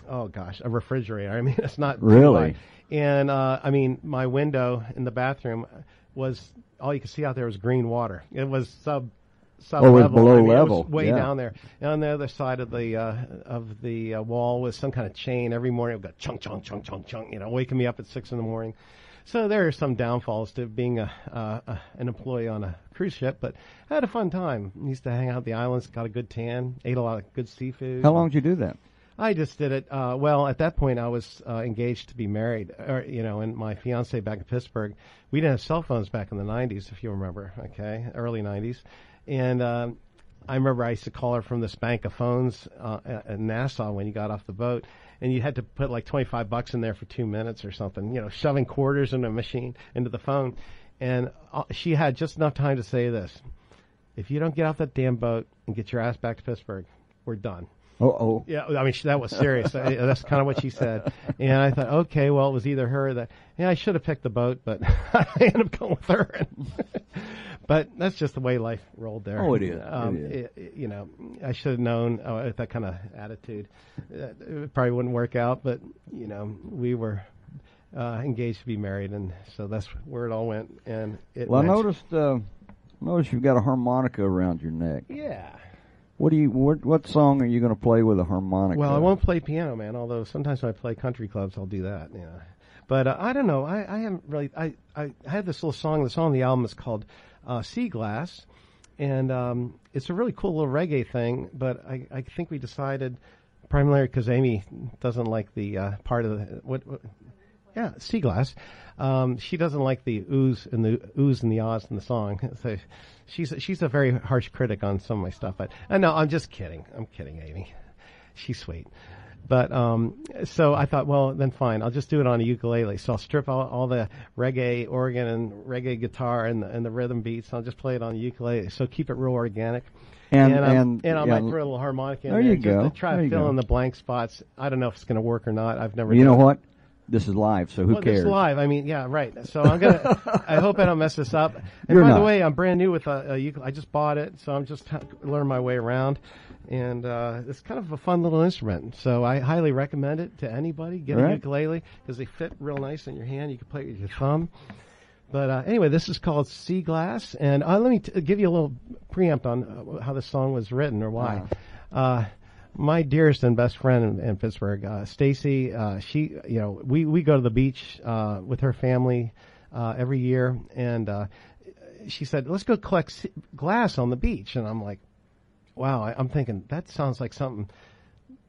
[0.08, 1.30] oh gosh, a refrigerator.
[1.36, 2.56] I mean, it's not Really?
[2.90, 5.66] And uh, I mean, my window in the bathroom
[6.14, 8.24] was all you could see out there was green water.
[8.32, 9.10] It was sub
[9.58, 10.16] sub Oh, it was level.
[10.16, 10.82] below I mean, it level.
[10.84, 11.16] was way Yeah.
[11.16, 11.52] down there.
[11.80, 15.06] And on the other side of the uh, of the uh, wall was some kind
[15.06, 15.52] of chain.
[15.52, 17.32] Every morning it would go chunk chunk chunk chunk chunk.
[17.32, 18.74] You know, waking me up at six in the morning.
[19.26, 23.12] So there are some downfalls to being a, uh, a an employee on a cruise
[23.12, 23.54] ship, but
[23.90, 24.72] I had a fun time.
[24.82, 27.32] Used to hang out at the islands, got a good tan, ate a lot of
[27.34, 28.02] good seafood.
[28.02, 28.76] How long did you do that?
[29.20, 29.86] I just did it.
[29.90, 33.42] Uh, well, at that point, I was uh, engaged to be married, or you know,
[33.42, 34.96] and my fiance back in Pittsburgh.
[35.30, 37.52] We didn't have cell phones back in the '90s, if you remember.
[37.66, 38.78] Okay, early '90s,
[39.26, 39.98] and um,
[40.48, 43.92] I remember I used to call her from this bank of phones uh, at Nassau
[43.92, 44.86] when you got off the boat,
[45.20, 48.14] and you had to put like 25 bucks in there for two minutes or something.
[48.14, 50.56] You know, shoving quarters in a machine into the phone,
[50.98, 53.42] and uh, she had just enough time to say this:
[54.16, 56.86] "If you don't get off that damn boat and get your ass back to Pittsburgh,
[57.26, 57.66] we're done."
[58.00, 58.44] Oh, oh.
[58.46, 59.74] Yeah, I mean she, that was serious.
[59.74, 62.88] I, that's kind of what she said, and I thought, okay, well, it was either
[62.88, 63.30] her or that.
[63.58, 64.80] Yeah, I should have picked the boat, but
[65.14, 66.46] I ended up going with her.
[67.66, 69.42] but that's just the way life rolled there.
[69.42, 69.80] Oh, it is.
[69.84, 70.48] Um, It is.
[70.56, 71.10] it- you know,
[71.44, 73.68] I should have known uh, with that kind of attitude,
[74.14, 75.62] uh, it probably wouldn't work out.
[75.62, 77.20] But you know, we were
[77.94, 80.80] uh, engaged to be married, and so that's where it all went.
[80.86, 82.10] And it Well, I noticed.
[82.12, 82.38] Uh,
[83.02, 85.04] noticed you've got a harmonica around your neck.
[85.08, 85.50] Yeah.
[86.20, 86.50] What do you?
[86.50, 88.78] What, what song are you going to play with a harmonica?
[88.78, 89.96] Well, I won't play piano, man.
[89.96, 92.10] Although sometimes when I play country clubs, I'll do that.
[92.14, 92.26] Yeah,
[92.88, 93.64] but uh, I don't know.
[93.64, 94.50] I, I haven't really.
[94.54, 96.04] I, I had this little song.
[96.04, 97.06] The song on the album is called
[97.46, 98.44] uh, "Sea Glass,"
[98.98, 101.48] and um, it's a really cool little reggae thing.
[101.54, 103.16] But I, I think we decided
[103.70, 104.62] primarily because Amy
[105.00, 106.86] doesn't like the uh, part of the what.
[106.86, 107.00] what
[107.76, 108.54] yeah, sea glass.
[108.98, 112.38] Um, she doesn't like the ooze and the ooze and the ahs in the song.
[112.62, 112.76] So
[113.26, 115.54] she's she's a very harsh critic on some of my stuff.
[115.56, 116.84] But uh, no, I'm just kidding.
[116.96, 117.72] I'm kidding, Amy.
[118.34, 118.86] She's sweet.
[119.48, 121.82] But um, so I thought, well, then fine.
[121.82, 122.98] I'll just do it on a ukulele.
[122.98, 126.90] So I'll strip all, all the reggae organ and reggae guitar and the, and the
[126.90, 127.52] rhythm beats.
[127.52, 128.68] I'll just play it on the ukulele.
[128.70, 129.82] So keep it real organic.
[130.30, 132.58] And- um, and- and I yeah, might throw a little harmonica in there there you
[132.58, 132.82] go.
[132.84, 133.50] to try to fill go.
[133.50, 134.40] in the blank spots.
[134.56, 135.78] I don't know if it's going to work or not.
[135.78, 136.14] I've never.
[136.14, 136.44] You know it.
[136.44, 136.58] what?
[137.10, 138.18] This is live, so who well, cares?
[138.18, 138.56] This live.
[138.58, 139.34] I mean, yeah, right.
[139.48, 140.42] So I'm gonna.
[140.46, 141.56] I hope I don't mess this up.
[141.56, 142.18] And You're by not.
[142.20, 143.66] the way, I'm brand new with a, a ukulele.
[143.68, 144.86] I just bought it, so I'm just
[145.22, 146.20] learning my way around.
[146.68, 148.94] And uh, it's kind of a fun little instrument.
[148.94, 150.98] So I highly recommend it to anybody.
[150.98, 151.34] Get a Right.
[151.34, 153.50] ukulele because they fit real nice in your hand.
[153.50, 154.48] You can play it with your thumb.
[155.32, 158.48] But uh, anyway, this is called Sea Glass, and uh, let me t- give you
[158.48, 158.72] a little
[159.10, 161.42] preempt on uh, how this song was written or why.
[161.92, 162.24] Uh,
[162.74, 167.04] my dearest and best friend in, in Pittsburgh, uh, Stacy, uh, she, you know, we,
[167.04, 169.32] we go to the beach uh, with her family
[169.72, 171.26] uh, every year, and uh,
[172.08, 175.00] she said, "Let's go collect glass on the beach," and I'm like,
[175.74, 177.68] "Wow!" I, I'm thinking that sounds like something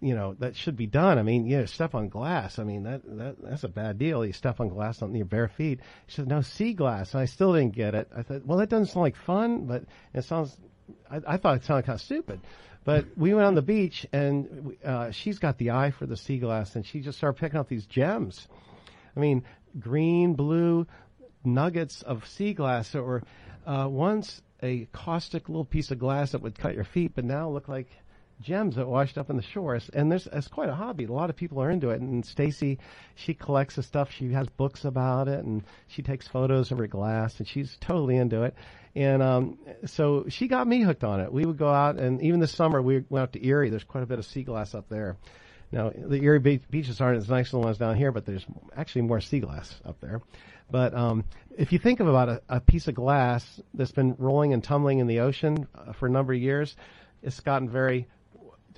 [0.02, 1.20] you know that should be done.
[1.20, 2.58] I mean, you know, step on glass.
[2.60, 4.26] I mean, that that that's a bad deal.
[4.26, 5.80] You step on glass on your bare feet.
[6.08, 8.10] She said, "No, sea glass." And I still didn't get it.
[8.16, 10.58] I thought, well, that doesn't sound like fun, but it sounds.
[11.10, 12.42] I, I thought it sounded kind of stupid.
[12.84, 16.40] But we went on the beach, and uh, she's got the eye for the sea
[16.40, 18.48] glass, and she just started picking up these gems.
[19.16, 19.44] I mean,
[19.80, 20.88] green, blue
[21.44, 23.24] nuggets of sea glass that were
[23.66, 27.50] uh, once a caustic little piece of glass that would cut your feet, but now
[27.50, 27.88] look like
[28.42, 29.90] gems that washed up on the shores.
[29.94, 31.06] And there's it's quite a hobby.
[31.06, 32.02] A lot of people are into it.
[32.02, 32.80] And Stacy,
[33.16, 34.12] she collects the stuff.
[34.12, 38.18] She has books about it, and she takes photos of her glass, and she's totally
[38.18, 38.56] into it.
[38.96, 41.32] And um, so she got me hooked on it.
[41.32, 43.70] We would go out, and even this summer we went out to Erie.
[43.70, 45.18] There's quite a bit of sea glass up there.
[45.72, 48.46] Now, the Erie be- beaches aren't as nice as the ones down here, but there's
[48.76, 50.22] actually more sea glass up there.
[50.70, 51.24] But um,
[51.58, 55.00] if you think of about a, a piece of glass that's been rolling and tumbling
[55.00, 56.76] in the ocean uh, for a number of years,
[57.24, 58.08] it's gotten very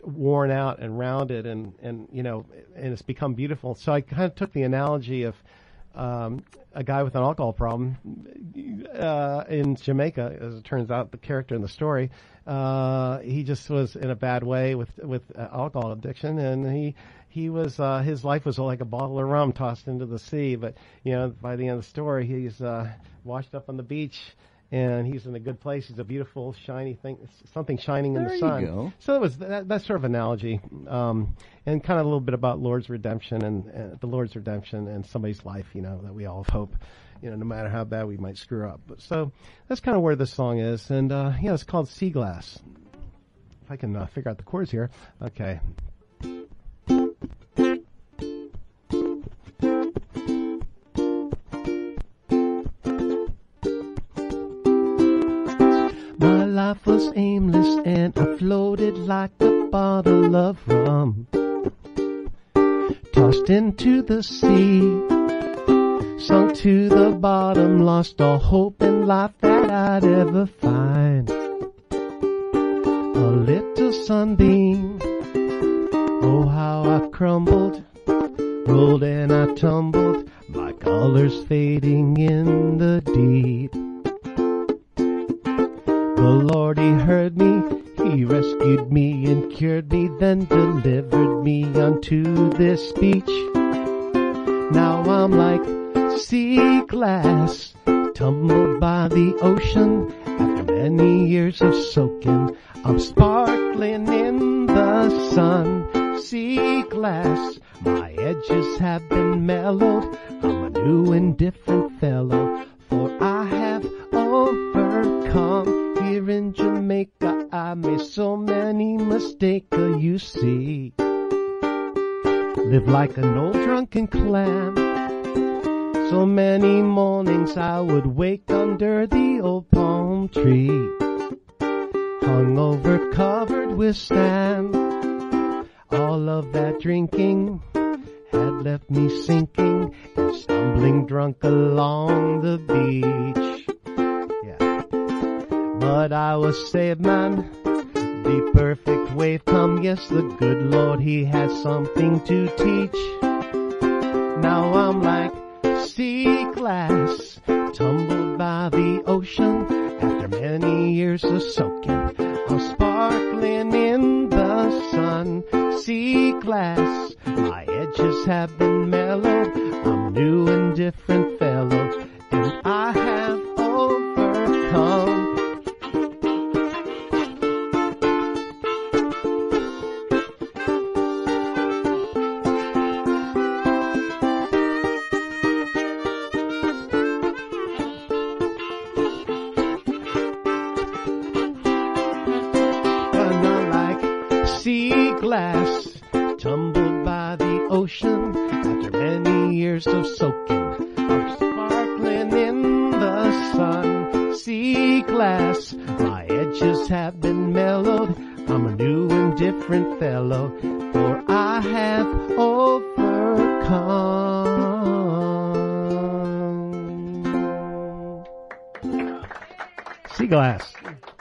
[0.03, 2.45] worn out and rounded, and and you know,
[2.75, 3.75] and it's become beautiful.
[3.75, 5.35] So I kind of took the analogy of
[5.95, 7.97] um, a guy with an alcohol problem
[8.97, 10.37] uh, in Jamaica.
[10.41, 12.09] As it turns out, the character in the story,
[12.47, 16.95] uh, he just was in a bad way with with uh, alcohol addiction, and he
[17.29, 20.55] he was uh, his life was like a bottle of rum tossed into the sea.
[20.55, 22.91] But you know, by the end of the story, he's uh,
[23.23, 24.19] washed up on the beach.
[24.73, 25.87] And he's in a good place.
[25.87, 27.19] He's a beautiful, shiny thing,
[27.53, 28.63] something shining in There the sun.
[28.97, 31.35] So it was that, that sort of analogy, um,
[31.67, 35.05] and kind of a little bit about Lord's redemption and uh, the Lord's redemption and
[35.05, 36.75] somebody's life, you know, that we all hope,
[37.21, 38.81] you know, no matter how bad we might screw up.
[38.87, 39.31] But so
[39.67, 42.57] that's kind of where this song is, and uh, yeah, it's called Sea Glass.
[43.61, 44.89] If I can uh, figure out the chords here,
[45.21, 45.59] okay.
[56.73, 61.27] Life was aimless and I floated like a bottle of rum.
[63.13, 64.79] tossed into the sea.
[66.17, 71.29] Sunk to the bottom, lost all hope in life that I'd ever find.
[73.25, 74.99] A little sunbeam,
[76.23, 77.83] oh how I crumbled,
[78.67, 83.52] rolled and I tumbled, my colors fading in the deep.
[90.39, 93.29] Delivered me unto this beach.
[94.71, 96.83] Now I'm like sea
[205.39, 205.99] sea glass.
[205.99, 208.17] My edges have been mellowed.
[208.49, 210.49] I'm a new and different fellow,
[210.91, 213.43] for I have overcome.
[220.15, 220.73] Sea glass.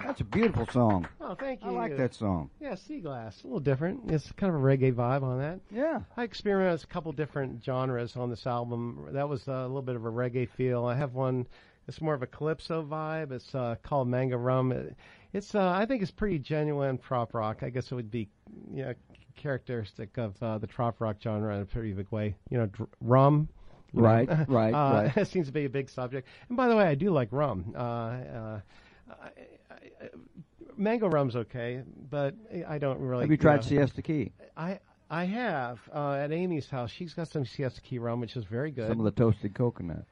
[0.05, 1.09] That's a beautiful song.
[1.20, 1.70] Oh, thank you.
[1.70, 2.51] I like that song.
[2.61, 3.42] Yeah, sea glass.
[3.42, 4.11] A little different.
[4.11, 5.61] It's kind of a reggae vibe on that.
[5.70, 6.01] Yeah.
[6.16, 9.09] I experienced a couple different genres on this album.
[9.12, 10.85] That was a little bit of a reggae feel.
[10.85, 11.46] I have one.
[11.88, 13.33] It's more of a calypso vibe.
[13.33, 14.73] It's uh, called Mango Rum.
[14.73, 14.97] It,
[15.33, 17.62] it's uh, I think it's pretty genuine trop rock.
[17.62, 18.29] I guess it would be
[18.73, 18.95] you know
[19.37, 22.35] characteristic of uh, the trop rock genre in a pretty big way.
[22.51, 23.49] You know, dr- rum.
[23.92, 24.09] you know.
[24.09, 25.16] Right, right, uh, right.
[25.16, 26.29] It seems to be a big subject.
[26.49, 27.75] And by the way, I do like rum.
[27.75, 28.61] Uh, uh,
[29.11, 29.14] I,
[29.71, 30.09] I,
[30.77, 32.35] mango rum's okay, but
[32.68, 33.23] I don't really.
[33.23, 34.33] Have you tried know, Siesta Key?
[34.57, 34.79] I
[35.11, 36.90] I have uh, at Amy's house.
[36.90, 38.88] She's got some Siesta Key rum, which is very good.
[38.88, 40.05] Some of the toasted coconut.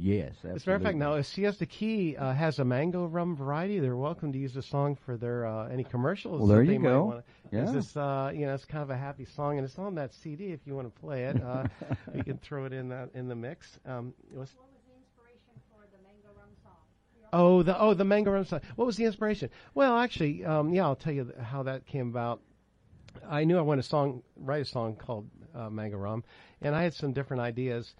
[0.00, 0.54] Yes, absolutely.
[0.54, 3.80] As a matter of fact, now if Siesta Key uh, has a mango rum variety,
[3.80, 6.38] they're welcome to use the song for their uh, any commercials.
[6.38, 7.04] Well, there that you they go.
[7.06, 7.62] wanna- Yeah.
[7.64, 10.14] It's this, uh, you know, it's kind of a happy song, and it's on that
[10.14, 10.52] CD.
[10.52, 11.64] If you want to play it, uh,
[12.14, 13.78] you can throw it in that in the mix.
[13.86, 16.72] Um, it was- the inspiration for the mango rum song?
[17.32, 18.60] Oh, the oh the mango rum song.
[18.76, 19.50] What was the inspiration?
[19.74, 22.40] Well, actually, um, yeah, I'll tell you th- how that came about.
[23.28, 26.22] I knew I wanted to song, write a song called uh, Mango Rum,
[26.60, 27.94] and I had some different ideas.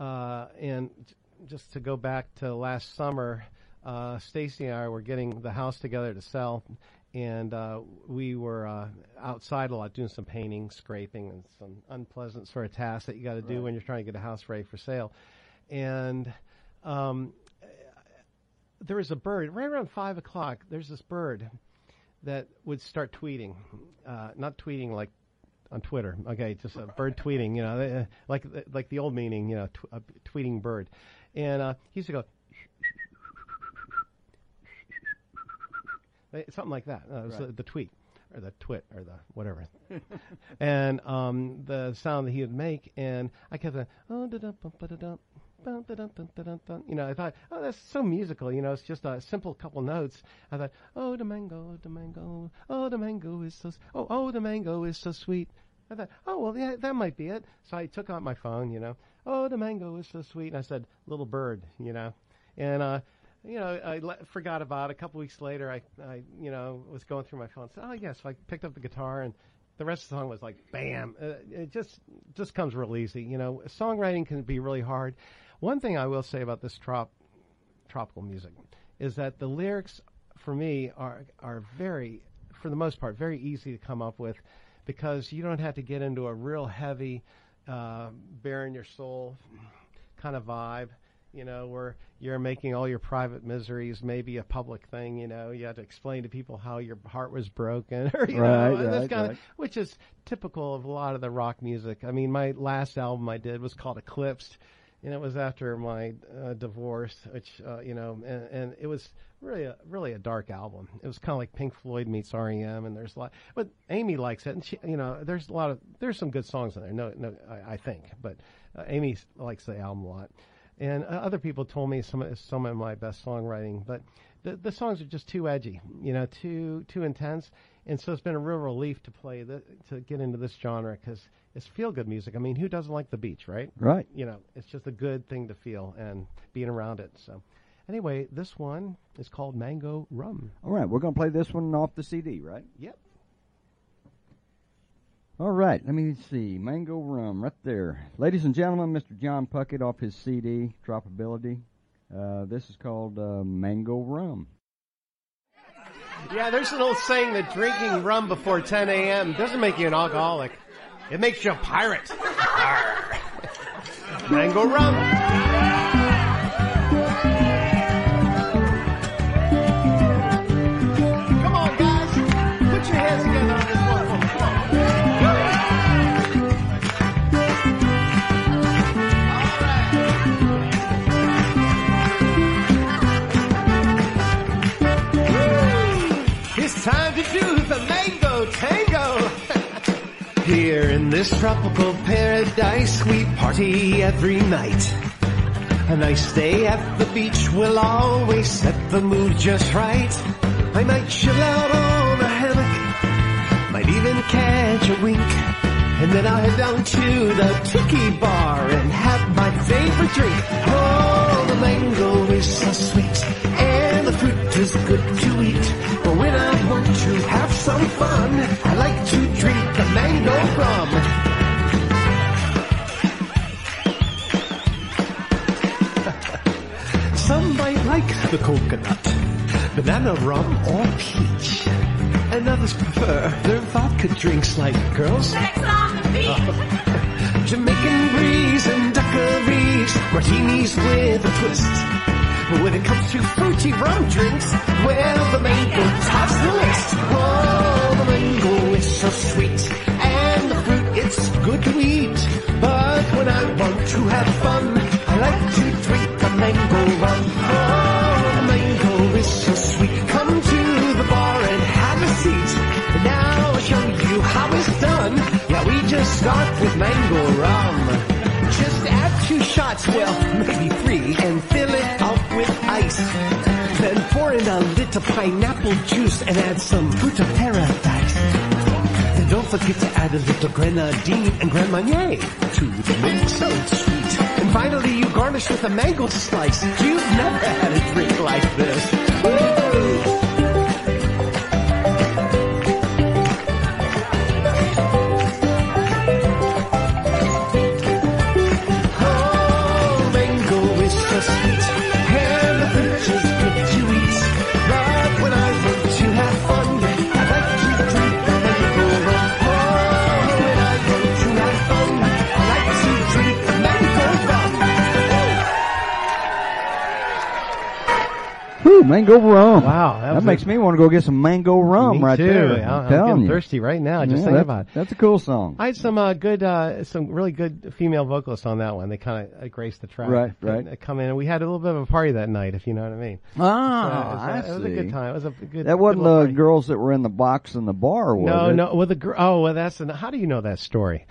[0.00, 1.14] Uh, and j-
[1.48, 3.44] just to go back to last summer,
[3.84, 6.64] uh, Stacy and I were getting the house together to sell,
[7.12, 8.88] and uh, we were uh,
[9.20, 13.24] outside a lot doing some painting, scraping, and some unpleasant sort of tasks that you
[13.24, 15.12] got to do when you're trying to get a house ready for sale.
[15.70, 16.32] And
[16.82, 17.32] um,
[18.80, 20.64] there was a bird right around five o'clock.
[20.70, 21.50] There's this bird
[22.22, 23.54] that would start tweeting,
[24.06, 25.10] uh, not tweeting like
[25.70, 26.16] on Twitter.
[26.26, 27.56] Okay, just a bird tweeting.
[27.56, 29.48] You know, like like the old meaning.
[29.48, 30.88] You know, tw- a tweeting bird,
[31.34, 32.24] and uh, he used to go.
[36.50, 37.02] Something like that.
[37.12, 37.90] Uh, it was the, the tweet
[38.34, 39.68] or the twit or the whatever,
[40.60, 44.52] and um, the sound that he would make, and I kept saying, oh, da da
[44.62, 45.16] da da
[45.64, 46.84] dum, dum, da dum, dum.
[46.88, 49.82] you know, I thought, oh, that's so musical, you know, it's just a simple couple
[49.82, 50.22] notes.
[50.52, 54.40] I thought, oh, the mango, the mango, oh, the mango is so, oh, oh, the
[54.40, 55.48] mango is so sweet.
[55.90, 57.44] I thought, oh, well, yeah, that might be it.
[57.62, 60.56] So I took out my phone, you know, oh, the mango is so sweet, and
[60.56, 62.12] I said, little bird, you know,
[62.56, 63.00] and uh,
[63.44, 64.92] you know, I le- forgot about it.
[64.92, 67.68] A couple weeks later, I, I, you know, was going through my phone.
[67.74, 69.34] Said, "Oh yes." So I picked up the guitar and
[69.76, 71.14] the rest of the song was like bam.
[71.20, 72.00] Uh, it just
[72.34, 73.22] just comes real easy.
[73.22, 75.14] You know, songwriting can be really hard.
[75.60, 77.10] One thing I will say about this trop
[77.88, 78.52] tropical music
[78.98, 80.00] is that the lyrics
[80.38, 82.22] for me are are very
[82.52, 84.36] for the most part very easy to come up with
[84.84, 87.22] because you don't have to get into a real heavy
[87.68, 88.10] uh,
[88.42, 89.38] bare in your soul
[90.16, 90.88] kind of vibe
[91.32, 95.50] you know where you're making all your private miseries maybe a public thing you know
[95.50, 98.86] you have to explain to people how your heart was broken or you Right, know
[98.88, 99.32] this kind right.
[99.32, 102.96] of which is typical of a lot of the rock music i mean my last
[102.98, 104.58] album i did was called eclipsed
[105.02, 109.10] and it was after my uh, divorce, which uh, you know, and, and it was
[109.44, 110.88] really a really a dark album.
[111.02, 113.32] It was kind of like Pink Floyd meets REM, and there's a lot.
[113.54, 116.44] But Amy likes it, and she, you know, there's a lot of there's some good
[116.44, 116.92] songs in there.
[116.92, 118.36] No, no, I, I think, but
[118.76, 120.30] uh, Amy likes the album a lot,
[120.78, 124.02] and uh, other people told me some of some of my best songwriting, but
[124.42, 127.50] the the songs are just too edgy, you know, too too intense,
[127.86, 130.96] and so it's been a real relief to play the, to get into this genre
[131.00, 132.34] because it's feel good music.
[132.34, 133.70] I mean, who doesn't like the beach, right?
[133.78, 134.06] Right.
[134.14, 137.12] you know, it's just a good thing to feel and being around it.
[137.14, 137.42] So,
[137.88, 140.50] anyway, this one is called Mango Rum.
[140.62, 142.64] All right, we're going to play this one off the CD, right?
[142.78, 142.98] Yep.
[145.40, 146.58] All right, let me see.
[146.58, 148.08] Mango Rum, right there.
[148.18, 149.18] Ladies and gentlemen, Mr.
[149.20, 151.60] John Puckett off his CD, Tropability.
[152.16, 154.46] Uh, this is called uh, Mango Rum.
[156.32, 159.34] Yeah, there's an old saying that drinking rum before 10 a.m.
[159.34, 160.52] doesn't make you an alcoholic.
[161.10, 162.10] It makes you a pirate.
[164.30, 165.23] Mango rum.
[190.84, 194.84] Here in this tropical paradise, we party every night.
[195.88, 200.12] A nice day at the beach will always set the mood just right.
[200.74, 205.30] I might chill out on a hammock, might even catch a wink.
[206.02, 210.44] And then I'll head down to the tiki bar and have my favorite drink.
[210.66, 213.24] Oh, the mango is so sweet,
[213.58, 214.03] and
[214.56, 215.66] is good to eat.
[216.04, 218.30] But when I want to have some fun,
[218.64, 220.88] I like to drink the mango rum.
[227.16, 229.02] Some might like the coconut,
[229.74, 231.66] banana rum, or peach.
[232.30, 235.32] And others prefer their vodka drinks like girls.
[237.50, 241.72] Jamaican breeze and daiquiris, martinis with a twist.
[242.50, 244.52] But when it comes to fruity rum drinks,
[244.84, 246.94] well, the mango tops the list.
[246.94, 252.28] Oh, the mango is so sweet, and the fruit, it's good to eat.
[252.60, 254.78] But when I want to have fun,
[255.08, 257.24] I like to drink the mango rum.
[257.24, 260.08] Oh, the mango is so sweet.
[260.08, 260.60] Come to
[261.00, 262.50] the bar and have a seat.
[263.04, 265.16] Now I'll show you how it's done.
[265.48, 267.88] Yeah, we just start with mango rum.
[268.52, 272.03] Just add two shots, well, maybe three, and fill it
[273.00, 273.78] up with ice.
[273.80, 278.16] Then pour in a little pineapple juice and add some fruit of paradise.
[279.16, 283.48] And don't forget to add a little grenadine and Grand Marnier to the mix so
[283.66, 284.20] sweet.
[284.40, 286.62] And finally, you garnish with a mango slice.
[286.82, 288.92] You've never had a drink like this.
[289.24, 290.23] Woo!
[318.88, 319.64] Mango Rum.
[319.64, 322.16] Wow, that that, was a- makes me want to go get some Mango Rum right
[322.16, 322.26] too.
[322.26, 322.52] there.
[322.68, 323.28] I'm, I'm getting you.
[323.28, 324.04] thirsty right now.
[324.04, 324.74] Just Yeah, thinking about it.
[324.74, 325.56] That's a cool song.
[325.58, 328.88] I had some uh, good, uh, some really good female vocalists on that one.
[328.88, 330.08] They kind of uh, graced the track.
[330.10, 330.64] Right, right.
[330.64, 332.66] They come in, and we had a little bit of a party that night, if
[332.66, 333.18] you know what I mean.
[333.38, 335.10] ah, So it was, I it was a good time.
[335.10, 335.66] It was a good.
[335.66, 338.54] That wasn't the girls that were in the box in the bar, was No, it?
[338.54, 338.74] no.
[338.74, 341.06] Well, the gr- oh, well, that's an, how do you know that story?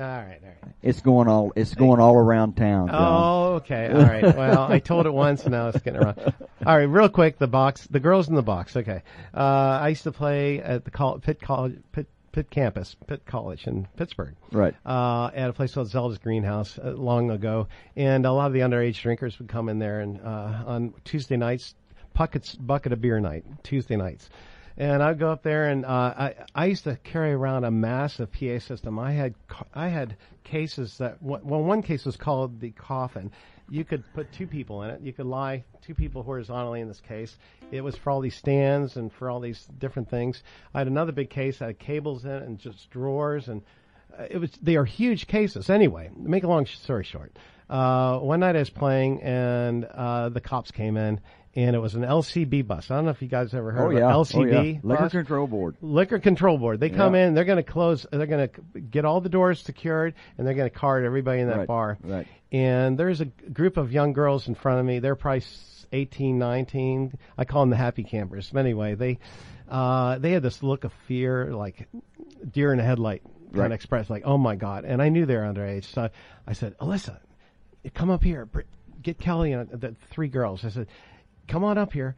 [0.00, 0.74] All right, all right.
[0.82, 1.52] It's going all.
[1.54, 2.88] It's going all around town.
[2.88, 2.96] John.
[3.00, 3.88] Oh, okay.
[3.92, 4.36] All right.
[4.36, 6.18] Well, I told it once, and now it's getting around.
[6.66, 8.76] All right, real quick, the box, the girls in the box.
[8.76, 9.02] Okay.
[9.32, 13.68] Uh, I used to play at the col- Pitt College, Pitt, Pitt campus, Pitt College
[13.68, 14.34] in Pittsburgh.
[14.50, 14.74] Right.
[14.84, 18.60] Uh, at a place called Zelda's Greenhouse uh, long ago, and a lot of the
[18.60, 21.76] underage drinkers would come in there, and uh, on Tuesday nights,
[22.14, 24.28] buckets bucket of beer night, Tuesday nights.
[24.76, 28.32] And I'd go up there, and uh, I I used to carry around a massive
[28.32, 28.98] PA system.
[28.98, 29.34] I had
[29.72, 33.30] I had cases that well, one case was called the coffin.
[33.70, 35.00] You could put two people in it.
[35.00, 37.36] You could lie two people horizontally in this case.
[37.70, 40.42] It was for all these stands and for all these different things.
[40.74, 43.62] I had another big case that had cables in it and just drawers and
[44.18, 47.36] uh, it was they are huge cases anyway make a long story short
[47.70, 51.20] uh, one night i was playing and uh, the cops came in
[51.56, 52.90] and it was an lcb bus.
[52.90, 54.80] I don't know if you guys ever heard Oh of yeah, an oh, lcb yeah.
[54.82, 55.12] Liquor bus?
[55.12, 55.76] control board.
[55.80, 56.80] liquor control board.
[56.80, 57.26] They come Yeah.
[57.28, 60.54] in they're going to close they're going to get all the doors secured and they're
[60.54, 61.98] going to card everybody in that Right, bar.
[62.02, 62.26] right.
[62.52, 64.98] and there's a group of young girls in front of me.
[64.98, 68.50] They're probably s- 18 19 i call them the happy campers.
[68.52, 69.18] But anyway they
[69.68, 71.88] uh, they had this look of fear like
[72.50, 73.66] deer in a headlight kind Right.
[73.66, 74.84] of express like oh my god.
[74.84, 75.84] And i knew they were underage.
[75.84, 76.08] So
[76.48, 77.18] i said alyssa
[77.94, 78.48] come up here
[79.02, 80.64] get kelly and the three girls.
[80.64, 80.88] I said
[81.48, 82.14] come on up here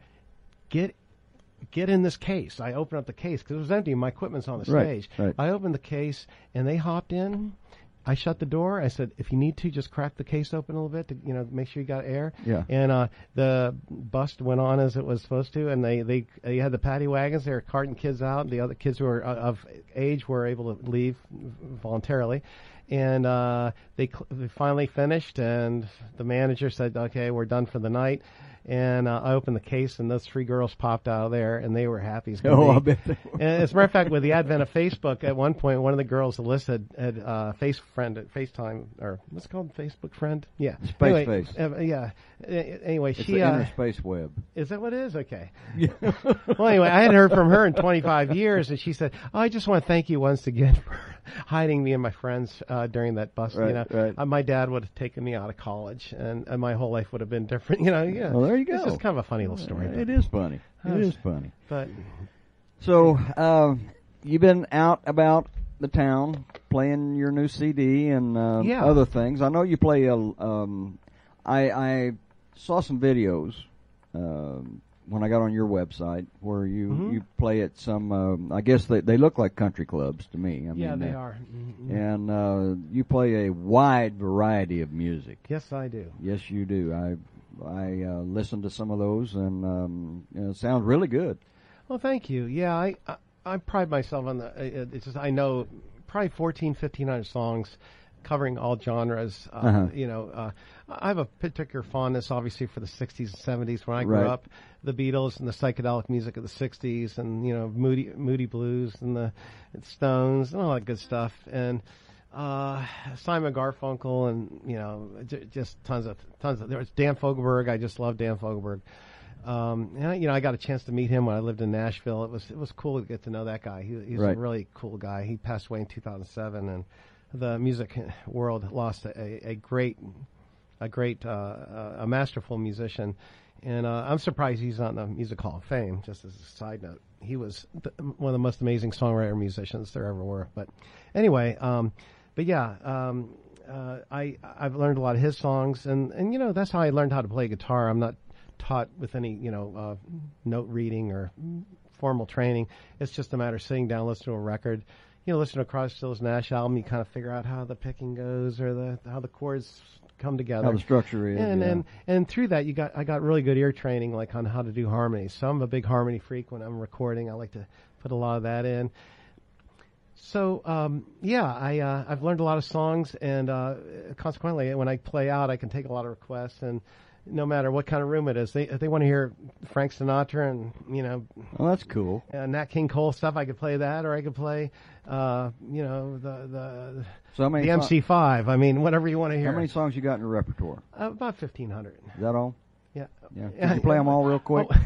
[0.69, 0.95] get
[1.71, 2.59] get in this case.
[2.59, 3.95] I opened up the case because it was empty.
[3.95, 5.09] My equipment's on the Right, stage.
[5.17, 5.33] right.
[5.39, 7.53] I opened the case and they hopped in.
[8.05, 8.79] I shut the door.
[8.79, 11.17] I said, if you need to, just crack the case open a little bit to,
[11.25, 12.31] you know, make sure you got air.
[12.45, 12.63] Yeah.
[12.69, 16.55] And uh, the bust went on as it was supposed to, and they they they
[16.57, 17.43] had the paddy wagons.
[17.43, 18.49] They were carting kids out.
[18.49, 22.43] The other kids who were uh, of age were able to leave voluntarily.
[22.89, 27.79] And uh, they, cl- they finally finished, and the manager said, "Okay, we're done for
[27.79, 28.21] the night."
[28.69, 31.73] And uh, I opened the case, and those three girls popped out of there, and
[31.73, 32.91] they were happy as could Oh, be.
[32.91, 33.17] I bet.
[33.33, 35.93] And as a matter of fact, with the advent of Facebook, at one point, one
[35.93, 39.73] of the girls, Alyssa, had, had uh, face friend at FaceTime, or what's it called,
[39.75, 40.45] Facebook friend?
[40.57, 40.75] Yeah.
[40.83, 41.53] Space anyway, face.
[41.57, 42.11] uh, yeah.
[42.45, 44.31] Anyway, It's she the uh, inner space web.
[44.53, 45.15] is that what it is?
[45.15, 45.49] Okay.
[46.01, 49.49] well, anyway, I hadn't heard from her in 25 years, and she said, oh, "I
[49.49, 50.99] just want to thank you once again for
[51.45, 53.55] hiding me and my friends uh, during that bus.
[53.55, 54.13] Right, you know, right.
[54.17, 57.11] uh, my dad would have taken me out of college, and, and my whole life
[57.11, 57.81] would have been different.
[57.87, 58.31] You know, yeah.
[58.31, 58.89] Well, there you It's go.
[58.89, 59.87] just kind of a funny little story.
[59.87, 60.59] It is funny.
[60.85, 61.51] It is funny.
[61.69, 61.89] But
[62.79, 63.75] So, uh,
[64.23, 65.47] you've been out about
[65.79, 68.85] the town playing your new CD and uh, Yeah.
[68.85, 69.41] other things.
[69.41, 70.05] I know you play.
[70.05, 70.97] A, um,
[71.45, 72.11] I, I
[72.55, 73.55] saw some videos
[74.13, 77.13] um, when I got on your website where you Mhm.
[77.13, 78.11] you play at some.
[78.11, 80.67] Um, I guess they they look like country clubs to me.
[80.69, 81.37] I yeah, mean, they uh, are.
[81.55, 81.91] Mhm.
[81.91, 85.39] And uh, you play a wide variety of music.
[85.49, 86.05] Yes, I do.
[86.21, 86.93] Yes, you do.
[86.93, 87.17] I
[87.65, 91.37] I uh, listened to some of those, and um, you know, it sounds really good.
[91.87, 92.43] Well, thank you.
[92.45, 94.47] Yeah, I I, I pride myself on the.
[94.49, 95.67] uh, It's just I know
[96.07, 97.77] probably 14, 1500 songs
[98.23, 99.47] covering all genres.
[99.51, 99.87] Uh, Uh-huh.
[99.93, 100.51] You know, uh,
[100.89, 104.27] I have a particular fondness, obviously, for the '60s and '70s when I grew Right.
[104.27, 104.47] up.
[104.83, 108.95] The Beatles and the psychedelic music of the '60s, and you know, Moody Moody Blues
[109.01, 109.31] and the
[109.83, 111.33] Stones and all that good stuff.
[111.51, 111.81] And
[112.33, 112.85] uh,
[113.17, 117.69] Simon Garfunkel and you know j- just tons of tons of there was Dan Fogelberg.
[117.69, 118.81] I just love Dan Fogelberg.
[119.45, 121.61] Um, and I, you know, I got a chance to meet him when I lived
[121.61, 122.23] in Nashville.
[122.25, 123.83] It was it was cool to get to know that guy.
[123.83, 124.35] He, he's Right.
[124.35, 125.23] a really cool guy.
[125.25, 126.83] He passed away in 2007, and
[127.33, 129.97] the music world lost a, a great
[130.79, 133.15] a great uh, uh, a masterful musician.
[133.63, 136.01] And uh, I'm surprised he's not in the Music Hall of Fame.
[136.05, 139.91] Just as a side note, he was th- one of the most amazing songwriter musicians
[139.93, 140.47] there ever were.
[140.53, 140.69] But
[141.15, 141.91] anyway, um,
[142.35, 143.35] but yeah, um,
[143.67, 146.79] uh, I I've learned a lot of his songs, and and you know that's how
[146.79, 147.89] I learned how to play guitar.
[147.89, 148.15] I'm not
[148.59, 149.95] taught with any you know uh,
[150.45, 151.31] note reading or
[151.93, 152.67] formal training.
[152.99, 154.85] It's just a matter of sitting down, listening to a record.
[155.27, 156.77] You know, listen to Crosby, Stills Nash album.
[156.77, 159.81] You kind of figure out how the picking goes or the how the chords
[160.19, 161.37] come together How the structure is.
[161.37, 161.67] and yeah.
[161.67, 164.61] and and through that you got I got really good ear training like on how
[164.61, 165.33] to do harmonies.
[165.33, 167.29] So I'm a big harmony freak when I'm recording.
[167.29, 167.67] I like to
[168.01, 168.89] put a lot of that in.
[170.15, 173.75] So um, yeah, I uh, I've learned a lot of songs, and uh,
[174.15, 176.79] consequently, when I play out, I can take a lot of requests, and
[177.29, 179.33] no matter what kind of room it is, they they want to hear
[179.65, 181.25] Frank Sinatra and you know
[181.57, 182.23] well, that's cool.
[182.33, 184.71] uh, Nat King Cole stuff, I could play that, or I could play
[185.07, 187.05] uh, you know the the
[187.35, 188.47] So the so- MC5.
[188.47, 189.51] I mean, whatever you want to hear.
[189.51, 190.81] How many songs you got in your repertoire?
[190.99, 191.95] Uh, about fifteen hundred.
[192.15, 192.55] Is that all?
[192.93, 193.07] Yeah.
[193.35, 193.49] Yeah.
[193.67, 194.67] Could you play them all real quick?
[194.71, 194.75] Oh.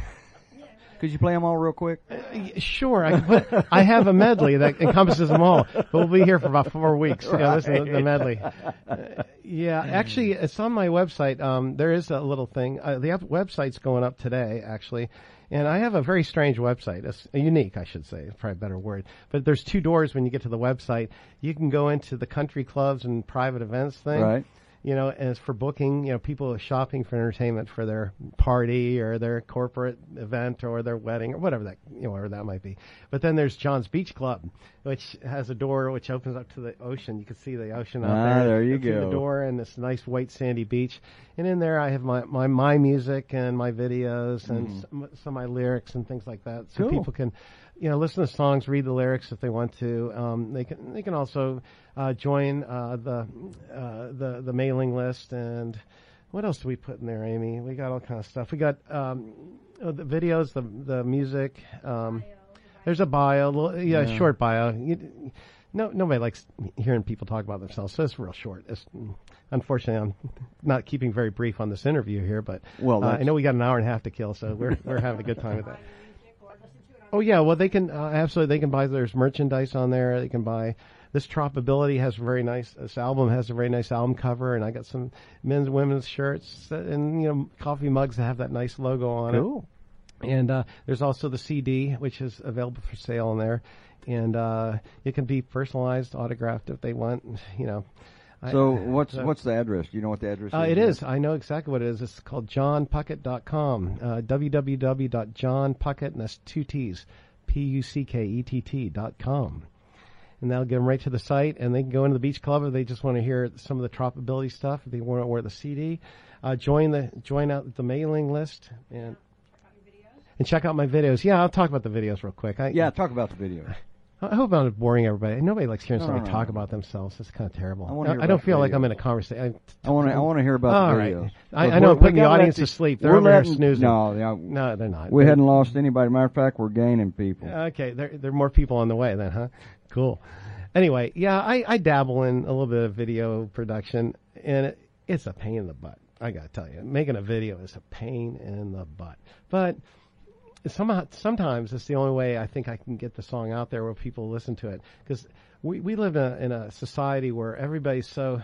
[1.02, 1.99] Could you play them all real quick?
[2.10, 6.24] Y- Sure, I, put, I have a medley that encompasses them all, but we'll be
[6.24, 7.26] here for about four weeks.
[7.26, 8.39] Yeah, listen to the medley.
[8.88, 11.41] Uh, yeah, actually, it's on my website.
[11.41, 12.80] Um, there is a little thing.
[12.80, 15.10] Uh, the up- website's going up today, actually,
[15.49, 17.04] and I have a very strange website.
[17.04, 18.20] It's unique, I should say.
[18.22, 19.06] It's probably a better word.
[19.32, 21.10] But there's two doors when you get to the website.
[21.41, 24.22] You can go into the country clubs and private events thing.
[24.22, 24.45] Right.
[24.84, 29.20] You know, as for booking, you know, people shopping for entertainment for their party or
[29.20, 32.78] their corporate event or their wedding or whatever that, you know, whatever that might be.
[33.12, 34.50] But then there's John's Beach Club,
[34.84, 37.20] which has a door which opens up to the ocean.
[37.20, 38.48] You can see the ocean out Ah, there.
[38.48, 39.06] there you through go.
[39.06, 41.00] The door and this nice white sandy beach.
[41.38, 45.38] And in there I have my, my, my music and my videos and some, some
[45.38, 46.66] of my lyrics and things like that.
[46.72, 46.84] So.
[46.84, 46.90] Cool.
[46.90, 47.32] people can,
[47.80, 50.12] you know, listen to songs, read the lyrics if they want to.
[50.16, 51.62] Um, they can, they can also,
[51.98, 53.28] uh, join, uh, the,
[53.74, 55.80] uh, the, the mailing list and
[56.32, 57.60] what else do we put in there, Amy?
[57.60, 58.52] We got all kind of stuff.
[58.52, 59.34] We got, um,
[59.84, 62.24] uh, the videos, the, the music, um,
[62.86, 64.18] there's a bio, little- yeah, Yeah.
[64.18, 64.72] short bio.
[64.72, 65.32] You,
[65.74, 66.46] no, nobody likes
[66.78, 68.66] hearing people talk about themselves, so it's real short.
[68.70, 68.86] It's,
[69.52, 70.16] unfortunately, I'm
[70.64, 73.56] not keeping very brief on this interview here, but Well, uh, I know we got
[73.56, 75.66] an hour and a half to kill, so we're we're having a good time with
[75.68, 75.80] that.
[77.14, 80.20] Oh yeah, well they can uh, absolutely they can buy there's merchandise on there.
[80.22, 80.76] They can buy
[81.14, 84.64] this Tropability has a very nice this album has a very nice album cover, and
[84.64, 85.12] I got some
[85.43, 89.36] men's women's shirts uh, and you know coffee mugs that have that nice logo on
[89.36, 89.39] it.
[89.39, 89.68] Cool.
[90.22, 93.62] And uh, there's also the CD, which is available for sale in there,
[94.07, 97.24] and uh, it can be personalized, autographed if they want.
[97.57, 97.86] You know.
[98.43, 99.88] I- So what's so- what's the address?
[99.91, 100.72] Do you know what the address uh, is?
[100.72, 101.03] it is.
[101.03, 102.01] I know exactly what it is.
[102.01, 103.99] It's called johnpuckett.com.
[104.01, 107.05] Uh, www.johnpuckett, and that's two T's,
[107.47, 109.64] P-U-C-K-E-T-T dot com.
[110.42, 112.42] And that'll get them right to the site, and they can go into the beach
[112.42, 114.82] club if they just want to hear some of the Tropability stuff.
[114.86, 116.00] If they want to wear the CD,
[116.44, 119.16] uh, join the join out the mailing list and
[120.39, 121.24] and check out my videos.
[121.24, 122.60] Yeah, I'll talk about the videos real quick.
[122.60, 123.66] I, Yeah, talk about the video.
[124.24, 125.42] I hope I'm not boring everybody.
[125.42, 126.52] Nobody likes hearing No, somebody no, talk no.
[126.52, 127.20] about themselves.
[127.20, 127.88] It's kind of terrible.
[128.08, 128.72] I I don't feel like.
[128.72, 129.60] I'm in a conversation.
[129.84, 131.14] I want to I want to hear about All the right.
[131.16, 131.32] videos.
[131.54, 133.00] I- But I know, I'm putting the audience to sleep.
[133.00, 133.82] They're over letting- snoozing.
[133.84, 135.12] No, yeah, No, they're not.
[135.12, 136.10] we They're- hadn't lost anybody.
[136.12, 137.48] Matter of fact, we're gaining people.
[137.50, 139.48] Okay, there there are more people on the way then, huh?
[139.92, 140.22] Cool.
[140.74, 145.28] Anyway, yeah, I, I dabble in a little bit of video production, and it, it's
[145.28, 146.00] a pain in the butt.
[146.20, 149.18] I gotta tell you, making a video is a pain in the butt.
[149.50, 149.76] But
[150.68, 153.84] somehow, sometimes it's the only way I think I can get the song out there
[153.84, 154.82] where people listen to it.
[155.04, 155.28] Because
[155.62, 158.42] we we live in a, in a society where everybody's so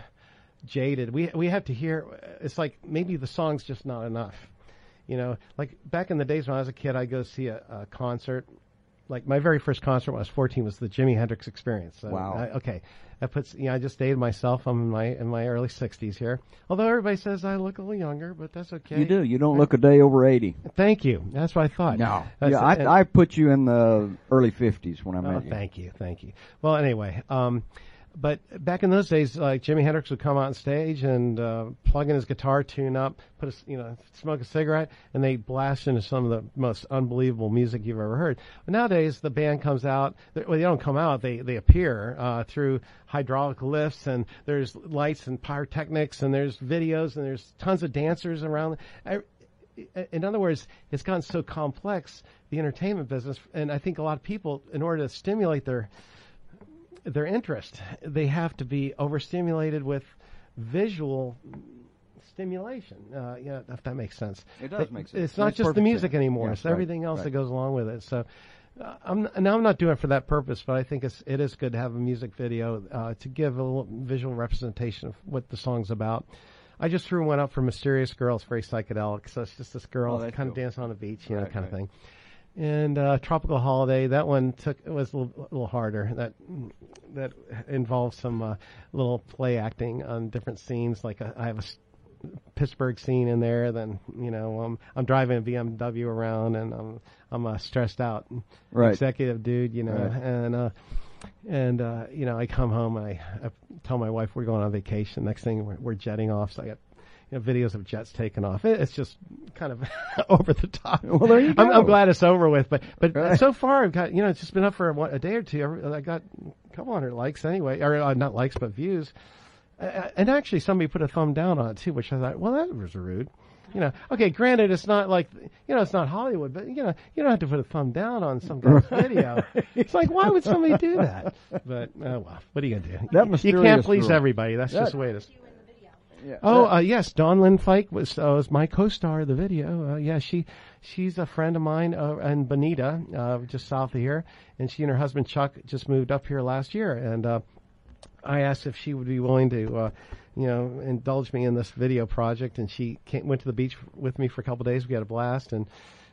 [0.66, 1.14] jaded.
[1.14, 2.06] We we have to hear.
[2.41, 4.36] It's like maybe the song's just not enough.
[5.08, 7.48] You know, like back in the days when I was a kid, I'd go see
[7.48, 8.45] a, a concert.
[9.10, 11.97] Like my very first concert when I was 14 was the Jimi Hendrix Experience.
[11.99, 12.34] So, Wow.
[12.36, 12.82] I- okay,
[13.20, 14.68] that puts you know I just dated myself.
[14.68, 16.39] I'm in my in my early 60s here.
[16.70, 18.99] Although everybody says I look a little younger, but that's okay.
[18.99, 19.24] You do.
[19.24, 20.55] You don't look a day over eighty.
[20.76, 21.24] Thank you.
[21.32, 21.97] That's what I thought.
[21.97, 25.45] That's- Yeah, and- I, I put you in the early fifties when I Oh, met
[25.45, 25.49] you.
[25.49, 26.34] thank you, thank you.
[26.62, 27.64] Well, anyway, um,
[28.20, 31.65] but back in those days, like Jimi Hendrix would come out on stage and uh,
[31.84, 35.36] plug in his guitar, tune up, put a you know, smoke a cigarette, and they
[35.36, 38.39] blast into some of the most unbelievable music you've ever heard.
[38.65, 40.15] But nowadays, the band comes out.
[40.34, 44.76] they- Well, they don't come out; they they appear uh, through hydraulic lifts, and there's
[44.76, 48.78] lights and pyrotechnics, and there's videos, and there's tons of dancers around.
[49.05, 49.20] I,
[50.11, 54.18] in other words, it's gotten so complex, the entertainment business, and I think a lot
[54.18, 55.89] of people, in order to stimulate their
[57.14, 60.03] their interest, they have to be overstimulated with
[60.58, 61.38] visual
[62.30, 62.97] stimulation.
[63.16, 64.43] Uh, yeah, if that makes sense.
[64.62, 65.24] It does make sense.
[65.24, 66.16] It's not just the music sense.
[66.20, 67.26] anymore; Yeah, it's right, everything else right.
[67.26, 68.03] that goes along with it.
[68.03, 68.26] So.
[68.80, 71.39] Uh, I'm now I'm not doing it for that purpose, but I think it's it
[71.39, 75.16] is good to have a music video uh, to give a little visual representation of
[75.26, 76.28] what the song's about.
[76.80, 78.36] I just threw one up for Mysterious Girl.
[78.36, 80.64] It's very psychedelic, so it's just this girl Oh, kind of cool.
[80.64, 81.89] dancing on the beach, you know, Right, kind of thing.
[82.58, 86.12] And uh, Tropical Holiday, that one took it was a little, a little harder.
[86.16, 86.34] That
[87.14, 87.34] that
[87.68, 88.55] involves some uh,
[88.93, 91.03] little play acting on different scenes.
[91.03, 91.64] Like uh, I have a
[92.55, 93.72] Pittsburgh scene in there.
[93.72, 96.99] Then you know um, I'm driving a BMW around and I'm
[97.32, 98.26] I'm uh, stressed out
[98.72, 98.91] Right.
[98.91, 100.12] executive dude, you know, Right.
[100.24, 100.70] and uh,
[101.47, 103.49] and uh, you know I come home and I, I
[103.84, 105.26] tell my wife we're going on vacation.
[105.26, 106.78] Next thing we're, we're jetting off, so I got.
[107.32, 108.63] You know, videos of jets taking off.
[108.63, 109.17] It, it's just
[109.55, 109.84] kind of
[110.30, 111.03] over the top.
[111.03, 111.73] Well, there you I'm, go.
[111.73, 113.38] I'm glad it's over with, but but Right.
[113.39, 115.43] so far I've got you know it's just been up for what, a day or
[115.43, 115.82] two.
[115.93, 116.21] I got
[116.71, 119.11] a couple hundred likes anyway, or uh, not likes but views.
[119.80, 122.53] Uh, and actually, somebody put a thumb down on it too, which I thought, well,
[122.53, 123.30] that was rude.
[123.73, 126.93] You know, okay, granted, it's not like you know, it's not Hollywood, but you know,
[127.13, 129.43] you don't have to put a thumb down on some guy's video.
[129.75, 131.36] It's like, why would somebody do that?
[131.65, 133.07] But oh well, what are you gonna do?
[133.11, 134.15] That you mysterious can't please girl.
[134.15, 134.55] everybody.
[134.55, 135.28] That's That- just the way it is.
[136.26, 136.39] Yeah.
[136.43, 139.93] Oh, uh, yes, Dawn Lynn Fike was, uh, was my co-star of the video.
[139.93, 140.45] Uh, yeah, she
[140.82, 144.26] she's a friend of mine uh, in Bonita, uh, just south of here,
[144.59, 147.39] and she and her husband Chuck just moved up here last year, and uh,
[148.24, 149.89] I asked if she would be willing to, uh,
[150.36, 153.78] you know, indulge me in this video project, and she came, went to the beach
[153.95, 154.88] with me for a couple of days.
[154.88, 155.68] We had a blast, and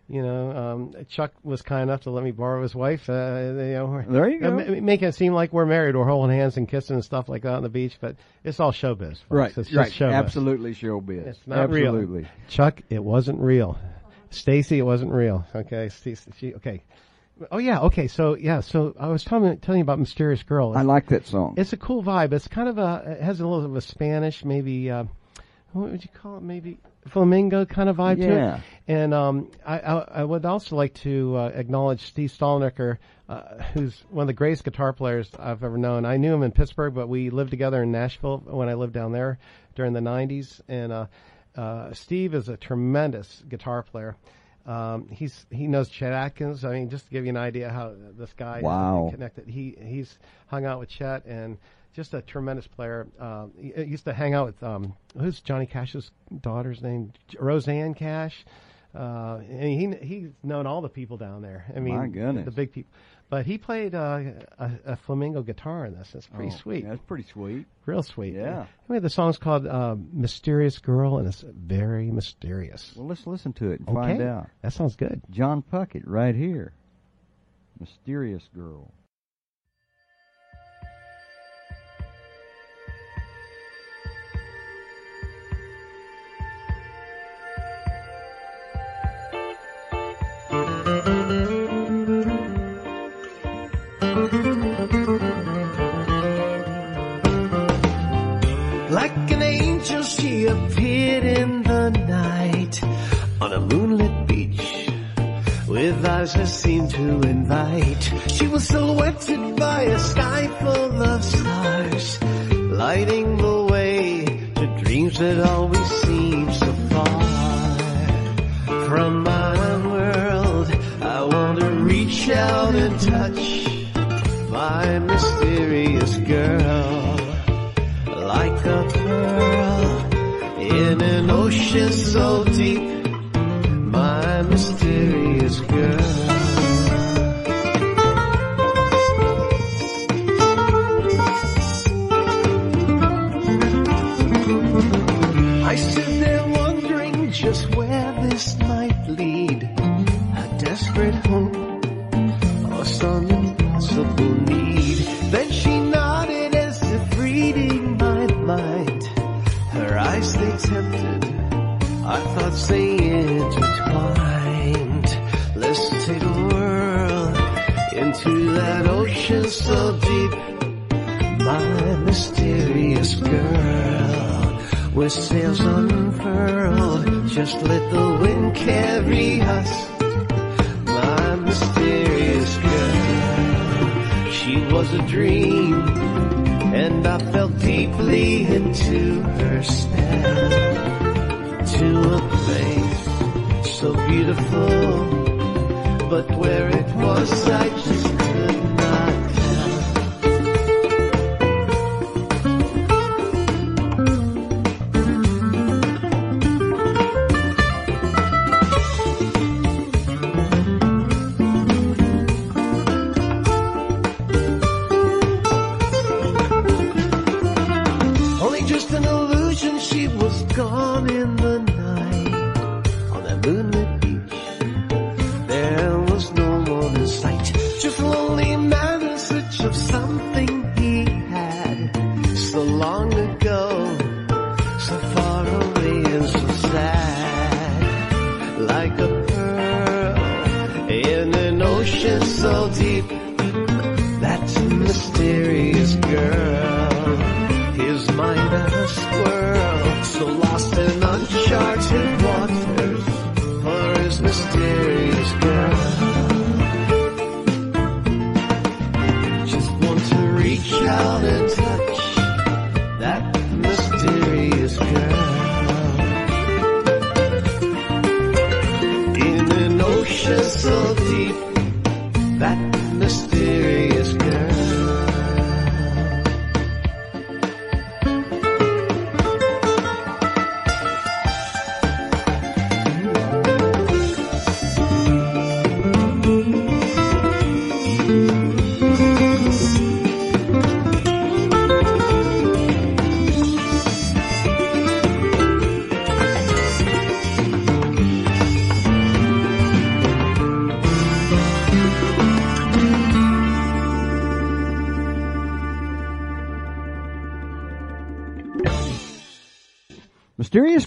[0.07, 3.09] You know, um, Chuck was kind enough to let me borrow his wife.
[3.09, 4.49] Uh, you know, There you go.
[4.49, 7.27] uh, ma- making it seem like we're married, we're holding hands and kissing and stuff
[7.29, 7.97] like that on the beach.
[8.01, 8.99] But it's all showbiz.
[9.01, 9.25] folks.
[9.31, 9.91] Right, It's just right.
[9.91, 10.13] showbiz.
[10.15, 11.27] Absolutely showbiz.
[11.27, 11.95] It's not real.
[11.95, 12.29] Absolutely.
[12.49, 13.79] Chuck, it wasn't real.
[14.29, 15.47] Stacy, it wasn't real.
[15.55, 16.83] Okay, Stacy, she, okay.
[17.51, 18.07] Oh yeah, okay.
[18.07, 20.77] So yeah, so I was telling telling you about Mysterious Girl.
[20.77, 21.55] I like that song.
[21.57, 22.33] It's a cool vibe.
[22.33, 25.05] It's kind of a it has a little bit of a Spanish, maybe uh,
[25.73, 26.43] what would you call it?
[26.43, 26.79] Maybe
[27.09, 28.61] flamingo kind of vibe to it.
[28.89, 32.99] And um, I, I I would also like to uh, acknowledge Steve Stallnecker,
[33.29, 36.05] uh, who's one of the greatest guitar players I've ever known.
[36.05, 39.13] I knew him in Pittsburgh, but we lived together in Nashville when I lived down
[39.13, 39.39] there
[39.75, 40.61] during the '90s.
[40.69, 41.07] And uh,
[41.57, 44.17] uh, Steve is a tremendous guitar player.
[44.67, 46.65] Um, he's he knows Chet Atkins.
[46.65, 49.07] I mean, just to give you an idea how this guy Wow.
[49.09, 49.47] is connected.
[49.47, 51.59] He he's hung out with Chet and
[51.95, 53.07] just a tremendous player.
[53.19, 57.95] Um, he, he used to hang out with um, who's Johnny Cash's daughter's name, Roseanne
[57.95, 58.45] Cash.
[58.95, 61.65] Uh, and he he's known all the people down there.
[61.75, 62.45] I mean, My goodness.
[62.45, 62.93] the big people.
[63.29, 64.21] But he played uh,
[64.59, 66.15] a, a flamenco guitar in this.
[66.15, 67.67] It's pretty Oh, sweet, That's pretty sweet.
[67.87, 68.35] real sweet.
[68.35, 68.67] Yeah.
[68.89, 72.93] Anyway, the song's called uh, "Mysterious Girl," and it's very mysterious.
[72.95, 74.47] Well, let's listen to it and okay, find out.
[74.63, 75.23] that sounds good.
[75.31, 76.73] John Puckett right here.
[77.81, 78.93] Mysterious Girl.
[106.25, 108.13] Eyes seemed to invite.
[108.29, 112.23] She was silhouetted by a sky full of stars,
[112.53, 117.21] lighting the way to dreams that always seem so far
[118.87, 120.69] from my world.
[121.03, 123.69] I want to reach out and touch
[124.49, 127.17] my mysterious girl
[128.07, 130.13] like a pearl
[130.59, 132.94] in an ocean so deep.
[162.55, 163.59] Thoughts intertwined.
[165.57, 167.35] Let's take a whirl
[167.93, 170.31] into that ocean so deep.
[171.41, 174.59] My mysterious girl,
[174.95, 179.91] with sails unfurled, just let the wind carry us
[180.87, 184.31] my mysterious girl.
[184.31, 185.75] She was a dream,
[186.73, 190.75] and I fell deeply into her spell.
[191.79, 192.24] To
[194.15, 195.09] beautiful,
[196.09, 197.69] but where it was I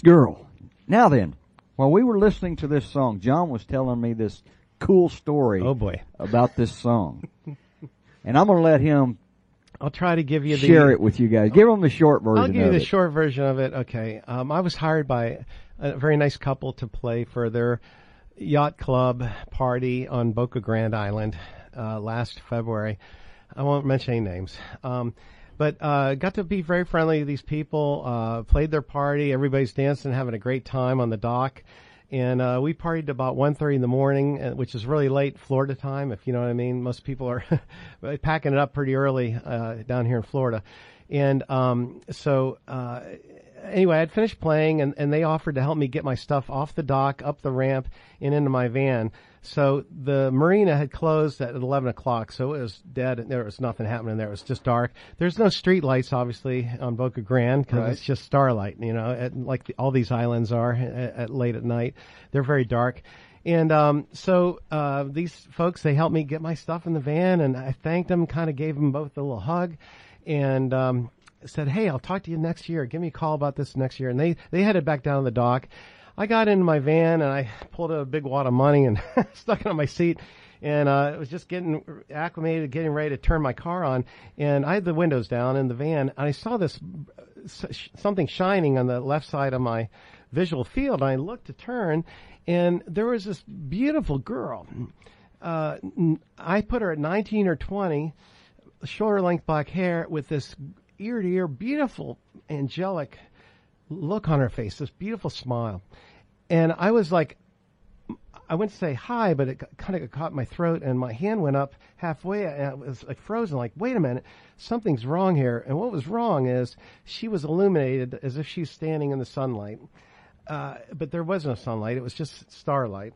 [0.02, 0.46] Mysterious Girl.
[0.86, 1.34] Now then,
[1.76, 4.42] while we were listening to this song, John was telling me this
[4.78, 6.02] cool story Oh boy.
[6.18, 7.24] about this song.
[8.24, 9.18] and I'm going to let him
[9.80, 11.50] I'll try to give you the share it with you guys.
[11.52, 12.84] Give him the short version I'll give you the it.
[12.86, 13.72] short version of it.
[13.72, 14.20] Okay.
[14.26, 15.44] Um, I was hired by
[15.78, 17.80] a very nice couple to play for their
[18.36, 21.36] yacht club party on Boca Grande Island
[21.76, 22.98] uh, last February.
[23.54, 24.56] I won't mention any names.
[24.82, 25.14] Um,
[25.58, 28.02] but uh, got to be very friendly to these people.
[28.06, 29.32] Uh, played their party.
[29.32, 31.62] Everybody's dancing, having a great time on the dock.
[32.10, 35.74] And uh, we partied about 1.30 in the morning, uh, which is really late Florida
[35.74, 36.82] time, if you know what I mean.
[36.82, 37.44] Most people are
[38.22, 40.62] packing it up pretty early uh, down here in Florida.
[41.10, 43.00] And um, so uh,
[43.64, 46.74] anyway, I'd finished playing, and, and they offered to help me get my stuff off
[46.74, 47.88] the dock, up the ramp,
[48.20, 49.12] and into my van.
[49.40, 53.18] So the marina had closed at 11 o'clock, so it was dead.
[53.20, 54.26] and There was nothing happening there.
[54.28, 54.92] It was just dark.
[55.18, 57.92] There's no street lights, obviously, on Boca Grande because Right.
[57.92, 61.54] it's just starlight, you know, at, like the, all these islands are at, at late
[61.54, 61.94] at night.
[62.32, 63.00] They're very dark.
[63.46, 67.40] And um, so uh, these folks, they helped me get my stuff in the van,
[67.40, 69.76] and I thanked them, kind of gave them both a little hug,
[70.26, 71.10] and um,
[71.46, 72.84] said, "Hey, I'll talk to you next year.
[72.86, 75.24] Give me a call about this next year." And they they headed back down to
[75.24, 75.68] the dock.
[76.16, 79.00] I got into my van and I pulled out a big wad of money and
[79.34, 80.18] stuck it on my seat.
[80.60, 84.04] And uh, I was just getting acclimated, getting ready to turn my car on,
[84.36, 86.80] and I had the windows down in the van, and I saw this
[87.96, 89.88] something shining on the left side of my
[90.32, 91.00] visual field.
[91.00, 92.04] And I looked to turn,
[92.48, 94.66] and there was this beautiful girl.
[95.40, 95.76] Uh,
[96.36, 98.12] I put her at 19 or 20,
[98.82, 100.56] shoulder length black hair with this
[100.98, 102.18] ear to ear, beautiful,
[102.50, 103.18] angelic
[103.90, 105.82] look on her face, this beautiful smile.
[106.50, 107.36] And I was like,
[108.50, 111.42] I went to say hi, but it kind of caught my throat and my hand
[111.42, 114.24] went up halfway and I was like frozen, like, wait a minute,
[114.56, 115.62] something's wrong here.
[115.66, 119.80] And what was wrong is she was illuminated as if she's standing in the sunlight.
[120.46, 121.98] Uh, but there was no sunlight.
[121.98, 123.12] It was just starlight.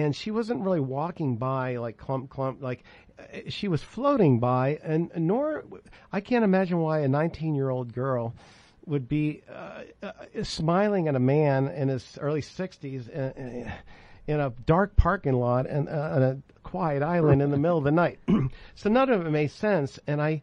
[0.00, 2.84] And she wasn't really walking by like clump, clump, like
[3.18, 5.64] uh, she was floating by and nor,
[6.12, 8.34] I can't imagine why a 19 year old girl
[8.86, 13.72] would be uh, uh, smiling at a man in his early 60s in,
[14.26, 17.84] in a dark parking lot and uh, on a quiet island in the middle of
[17.84, 18.18] the night.
[18.74, 19.98] so none of it made sense.
[20.06, 20.42] And I,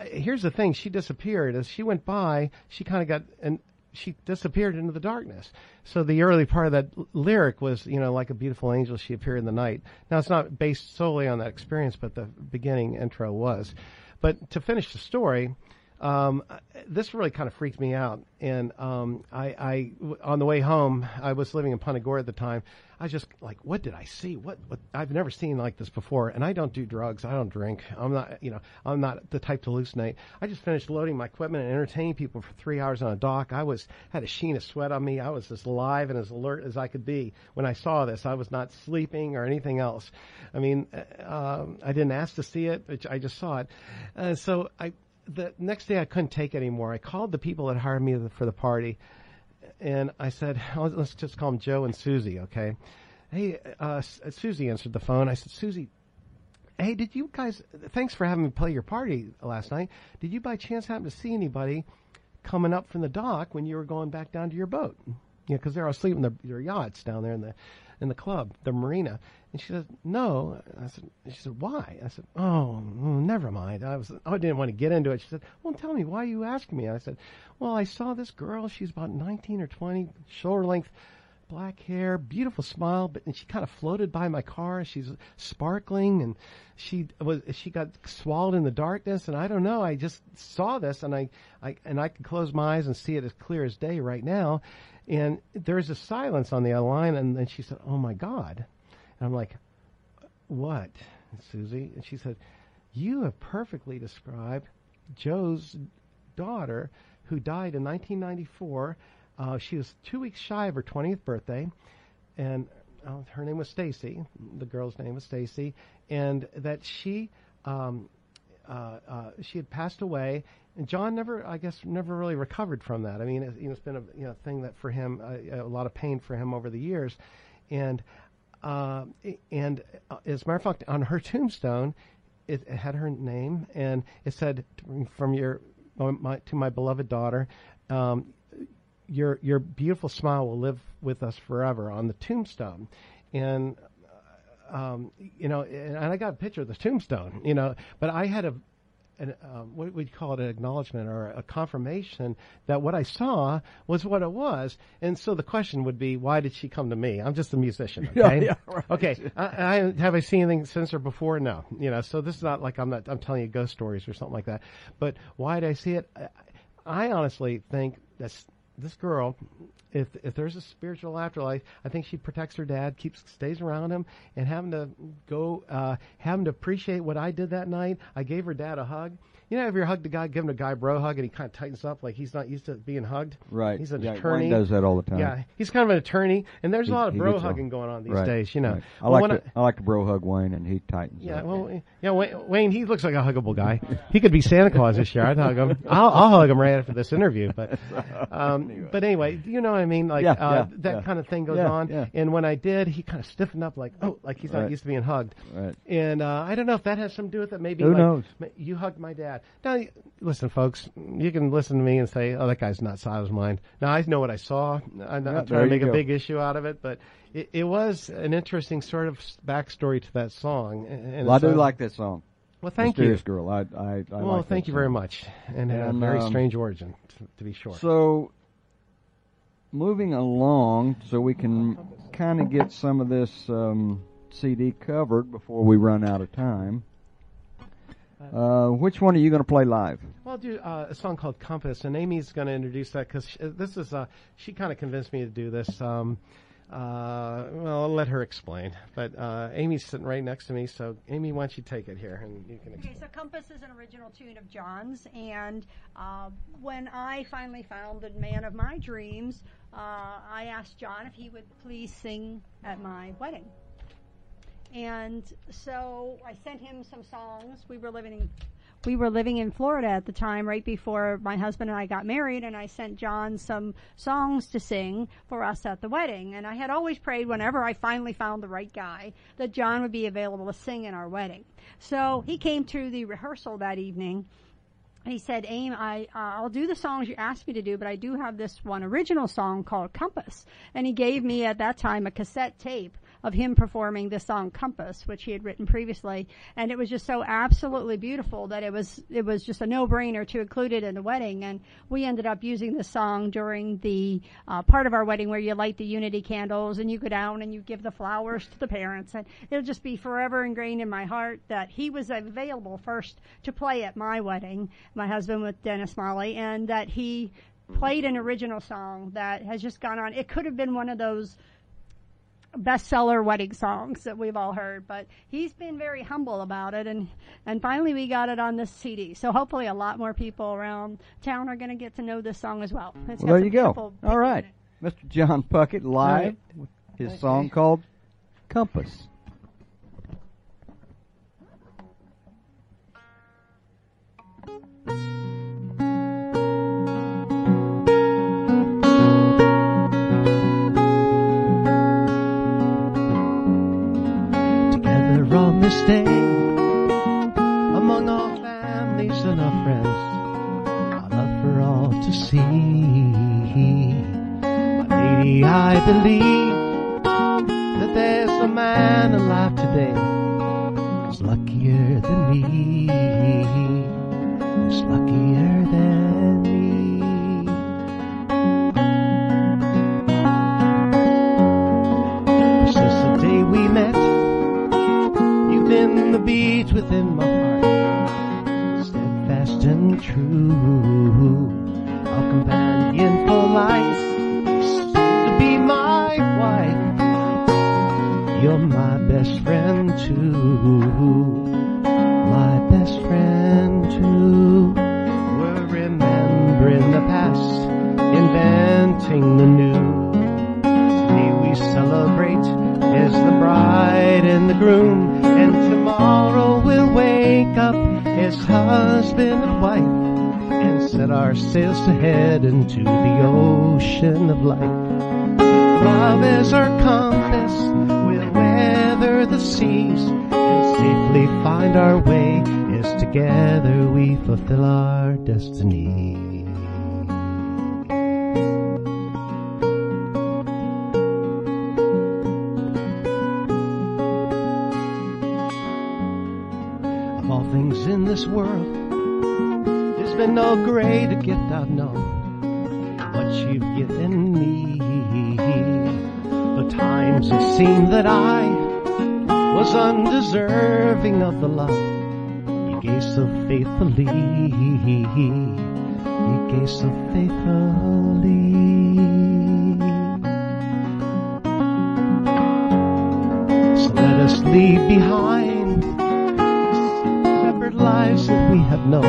[0.00, 1.54] here's the thing: she disappeared.
[1.54, 3.58] As she went by, she kind of got and
[3.92, 5.52] she disappeared into the darkness.
[5.84, 9.14] So the early part of that lyric was, you know, like a beautiful angel, she
[9.14, 9.82] appeared in the night.
[10.10, 13.74] Now it's not based solely on that experience, but the beginning intro was.
[14.20, 15.54] But to finish the story,
[16.02, 16.42] um,
[16.88, 18.24] this really kind of freaked me out.
[18.40, 19.92] And um, I, I,
[20.22, 22.64] on the way home, I was living in Punta Gorda at the time.
[22.98, 24.36] I was just like, what did I see?
[24.36, 24.80] What, what?
[24.92, 26.28] I've never seen like this before.
[26.28, 27.24] And I don't do drugs.
[27.24, 27.84] I don't drink.
[27.96, 30.16] I'm not, you know, I'm not the type to hallucinate.
[30.40, 33.52] I just finished loading my equipment and entertaining people for three hours on a dock.
[33.52, 35.20] I was had a sheen of sweat on me.
[35.20, 38.26] I was as live and as alert as I could be when I saw this.
[38.26, 40.10] I was not sleeping or anything else.
[40.52, 43.06] I mean, uh, um, I didn't ask to see it.
[43.08, 43.68] I just saw it.
[44.16, 44.92] Uh, so I
[45.26, 46.92] the next day I couldn't take anymore.
[46.92, 48.98] I called the people that hired me for the party,
[49.80, 52.76] and I said, let's just call them Joe and Susie, okay?
[53.30, 55.28] Hey, uh, Susie answered the phone.
[55.28, 55.88] I said, Susie,
[56.78, 57.62] hey, did you guys?
[57.92, 59.88] Thanks for having me play your party last night.
[60.20, 61.84] Did you by chance happen to see anybody
[62.42, 64.96] coming up from the dock when you were going back down to your boat?
[65.48, 67.54] Yeah, because they're all sleeping their, their yachts down there in the
[68.00, 69.20] in the club, the marina.
[69.52, 73.96] And she said, "No." I said, "She said why?" I said, "Oh, never mind." I
[73.98, 75.20] was I didn't want to get into it.
[75.20, 77.18] She said, "Well, tell me why are you asking me?" I said,
[77.58, 78.68] "Well, I saw this girl.
[78.68, 80.90] She's about 19 or 20, shoulder length."
[81.52, 84.82] black hair, beautiful smile, but and she kind of floated by my car.
[84.86, 86.34] She's sparkling, and
[86.76, 89.28] she was she got swallowed in the darkness.
[89.28, 89.82] And I don't know.
[89.82, 91.28] I just saw this, and I,
[91.62, 94.24] I and I can close my eyes and see it as clear as day right
[94.24, 94.62] now.
[95.06, 98.64] And there's a silence on the line, and then she said, "Oh my God,"
[99.24, 99.56] I'm like,
[100.48, 100.90] "What,
[101.50, 102.36] Susie?" And she said,
[102.92, 104.68] "You have perfectly described
[105.14, 105.76] Joe's
[106.36, 106.90] daughter,
[107.24, 108.96] who died in 1994."
[109.38, 111.66] Uh, she was two weeks shy of her 20th birthday,
[112.36, 112.68] and
[113.06, 114.24] uh, her name was Stacy.
[114.58, 115.74] The girl's name was Stacy,
[116.10, 117.30] and that she
[117.64, 118.08] um,
[118.68, 120.44] uh, uh, she had passed away.
[120.76, 123.20] And John never, I guess, never really recovered from that.
[123.20, 125.66] I mean, you know, it's been a you know thing that for him, uh, a
[125.66, 127.14] lot of pain for him over the years,
[127.70, 128.02] and
[128.62, 129.04] uh,
[129.50, 131.94] and uh, as a matter of fact, on her tombstone,
[132.46, 134.64] it, it had her name, and it said,
[135.16, 135.60] "From your
[135.96, 137.48] my, to my beloved daughter."
[137.90, 138.32] Um,
[139.08, 142.88] your your beautiful smile will live with us forever on the tombstone,
[143.32, 143.76] and
[144.70, 148.26] um, you know, and I got a picture of the tombstone, you know, but I
[148.26, 148.54] had a
[149.18, 152.36] an, um, what would call it, an acknowledgement or a confirmation
[152.66, 154.76] that what I saw was what it was.
[155.00, 157.20] And so the question would be, why did she come to me?
[157.20, 158.10] I'm just a musician.
[158.22, 158.44] Okay.
[158.44, 158.84] yeah, right.
[158.90, 159.30] Okay.
[159.36, 161.40] I, I, have I seen anything since her before?
[161.40, 161.64] No.
[161.78, 164.14] You know, so this is not like I'm not, I'm telling you ghost stories or
[164.14, 164.62] something like that.
[164.98, 166.08] But why did I see it?
[166.14, 166.28] I,
[166.84, 168.44] I honestly think that's
[168.78, 169.36] this girl,
[169.92, 173.90] if if there's a spiritual afterlife, I think she protects her dad, keeps stays around
[173.90, 174.88] him, and having to
[175.26, 177.98] go, uh, having to appreciate what I did that night.
[178.16, 179.16] I gave her dad a hug.
[179.52, 181.28] You know, if you hug the guy, give him a guy bro hug, and he
[181.28, 183.36] kind of tightens up like he's not used to being hugged.
[183.50, 183.78] Right.
[183.78, 184.44] He's an yeah, attorney.
[184.44, 185.18] Wayne does that all the time.
[185.18, 187.90] Yeah, he's kind of an attorney, and there's He- a lot of bro hugging going
[187.90, 188.54] on these Right, days.
[188.54, 188.82] You know, right.
[189.02, 191.22] I Well, like to, I, like to bro hug Wayne, and he tightens.
[191.22, 191.44] yeah, up.
[191.44, 193.78] well, yeah, Wayne, Wayne, he looks like a huggable guy.
[194.10, 195.26] He could be Santa Claus this year.
[195.26, 195.76] I'd hug him.
[195.86, 197.52] I'll, I'll hug him right after this interview.
[197.54, 197.78] But,
[198.30, 200.08] um, but anyway, you know what I mean?
[200.08, 202.08] Like Yeah, uh, yeah, that kind of thing goes on.
[202.14, 204.70] And when I did, he kind of stiffened up, like oh, like he's not Right.
[204.70, 205.34] used to being hugged.
[205.52, 205.74] Right.
[205.84, 207.60] And uh, I don't know if that has something to do with it.
[207.60, 208.24] Maybe Who like, knows?
[208.56, 209.41] You hugged my dad.
[209.64, 209.80] Now,
[210.20, 210.88] listen, folks.
[210.96, 213.60] You can listen to me and say, "Oh, that guy's nuts out of his mind."
[213.80, 214.80] Now I know what I saw.
[215.06, 215.92] I'm not Yeah, trying to make a go.
[215.92, 216.98] big issue out of it, but
[217.32, 220.86] it, it was an interesting sort of backstory to that song.
[220.88, 222.22] And and Well, I do like that song.
[222.60, 223.02] Well, thank you.
[223.02, 223.48] Mysterious Girl.
[223.48, 226.54] I, I, I Well, like thank you very much, and, had a very um, strange
[226.54, 227.74] origin, to, to be sure.
[227.74, 228.30] So,
[229.72, 231.76] moving along, so we can
[232.12, 236.84] kind of get some of this um, CD covered before we run out of time.
[238.32, 240.00] Uh, which one are you going to play live?
[240.24, 243.36] Well, I'll do uh, a song called Compass, and Amy's going to introduce that because
[243.40, 244.06] this is uh,
[244.36, 245.80] she kind of convinced me to do this.
[245.80, 246.18] Um,
[246.72, 248.72] uh, well, I'll let her explain.
[248.94, 251.98] But uh, Amy's sitting right next to me, so Amy, why don't you take it
[251.98, 252.94] here and you can explain.
[252.94, 255.66] Okay, so Compass is an original tune of John's, and
[255.96, 256.30] uh,
[256.62, 259.42] when I finally found the man of my dreams,
[259.74, 263.44] uh, I asked John if he would please sing at my wedding.
[264.74, 267.64] And so I sent him some songs.
[267.68, 268.30] We were living in
[268.84, 272.04] we were living in Florida at the time, right before my husband and I got
[272.04, 276.34] married, and I sent John some songs to sing for us at the wedding.
[276.34, 279.92] And I had always prayed whenever I finally found the right guy that John would
[279.92, 281.44] be available to sing in our wedding.
[281.78, 284.24] So he came to the rehearsal that evening.
[285.04, 287.76] And he said, "Aim, I uh, I'll do the songs you asked me to do,
[287.76, 291.58] but I do have this one original song called Compass." And he gave me at
[291.58, 295.66] that time a cassette tape of him performing the song Compass, which he had written
[295.66, 299.66] previously, and it was just so absolutely beautiful that it was it was just a
[299.66, 301.44] no-brainer to include it in the wedding.
[301.44, 305.38] And we ended up using the song during the uh, part of our wedding where
[305.38, 308.58] you light the unity candles and you go down and you give the flowers to
[308.58, 312.78] the parents, and it'll just be forever ingrained in my heart that he was available
[312.78, 317.30] first to play at my wedding, my husband with Dennis Molly, and that he
[317.78, 320.12] played an original song that has just gone on.
[320.12, 321.36] It could have been one of those
[322.58, 327.08] bestseller wedding songs that we've all heard, but he's been very humble about it and
[327.46, 329.14] and finally we got it on this CD.
[329.14, 332.38] So hopefully a lot more people around town are going to get to know this
[332.38, 332.94] song as well.
[333.08, 333.92] It's Well, there you go.
[334.02, 334.44] All right.
[334.44, 334.94] pictures in it.
[334.96, 335.08] Mr.
[335.08, 336.36] John Puckett live right.
[336.56, 337.18] with his Okay.
[337.18, 337.82] song called
[338.48, 339.08] Compass.
[355.86, 356.04] Day
[357.80, 359.98] among our families and our friends.
[361.12, 362.38] Love for all to see.
[364.78, 364.86] My
[365.18, 367.02] lady i believe
[367.80, 369.94] that there's a man alive today
[371.06, 372.86] who's luckier than me.
[374.38, 376.01] Who's luckier than
[386.72, 391.50] within my heart, steadfast and true.
[392.06, 393.98] A companion for life,
[394.94, 396.82] to be my wife.
[398.42, 400.80] You're my best friend too,
[401.84, 404.72] my best friend too.
[405.38, 407.68] We're remembering the past,
[407.98, 410.12] inventing the new.
[410.62, 412.46] Today we celebrate
[412.94, 415.11] as the bride and the groom,
[418.32, 424.60] as husband and wife and set our sails to head into the ocean of life.
[425.84, 427.52] Love is our compass,
[428.06, 432.42] we'll weather the seas and safely find our way
[432.78, 436.41] as together we fulfill our destiny.
[448.22, 448.66] This world,
[449.98, 451.96] There's been no greater gift I've known.
[453.14, 454.78] What you've given me.
[456.56, 458.46] The times have seemed that I
[459.56, 464.04] was undeserving of the love you gave so faithfully.
[466.14, 468.52] You gave so faithfully.
[473.76, 475.41] So let us leave behind
[478.12, 479.04] lives that we have known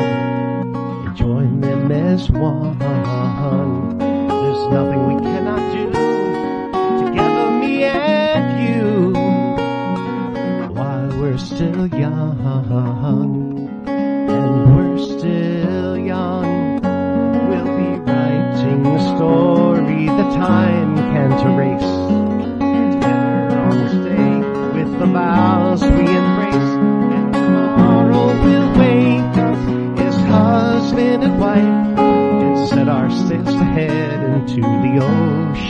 [0.74, 2.73] and join them as one.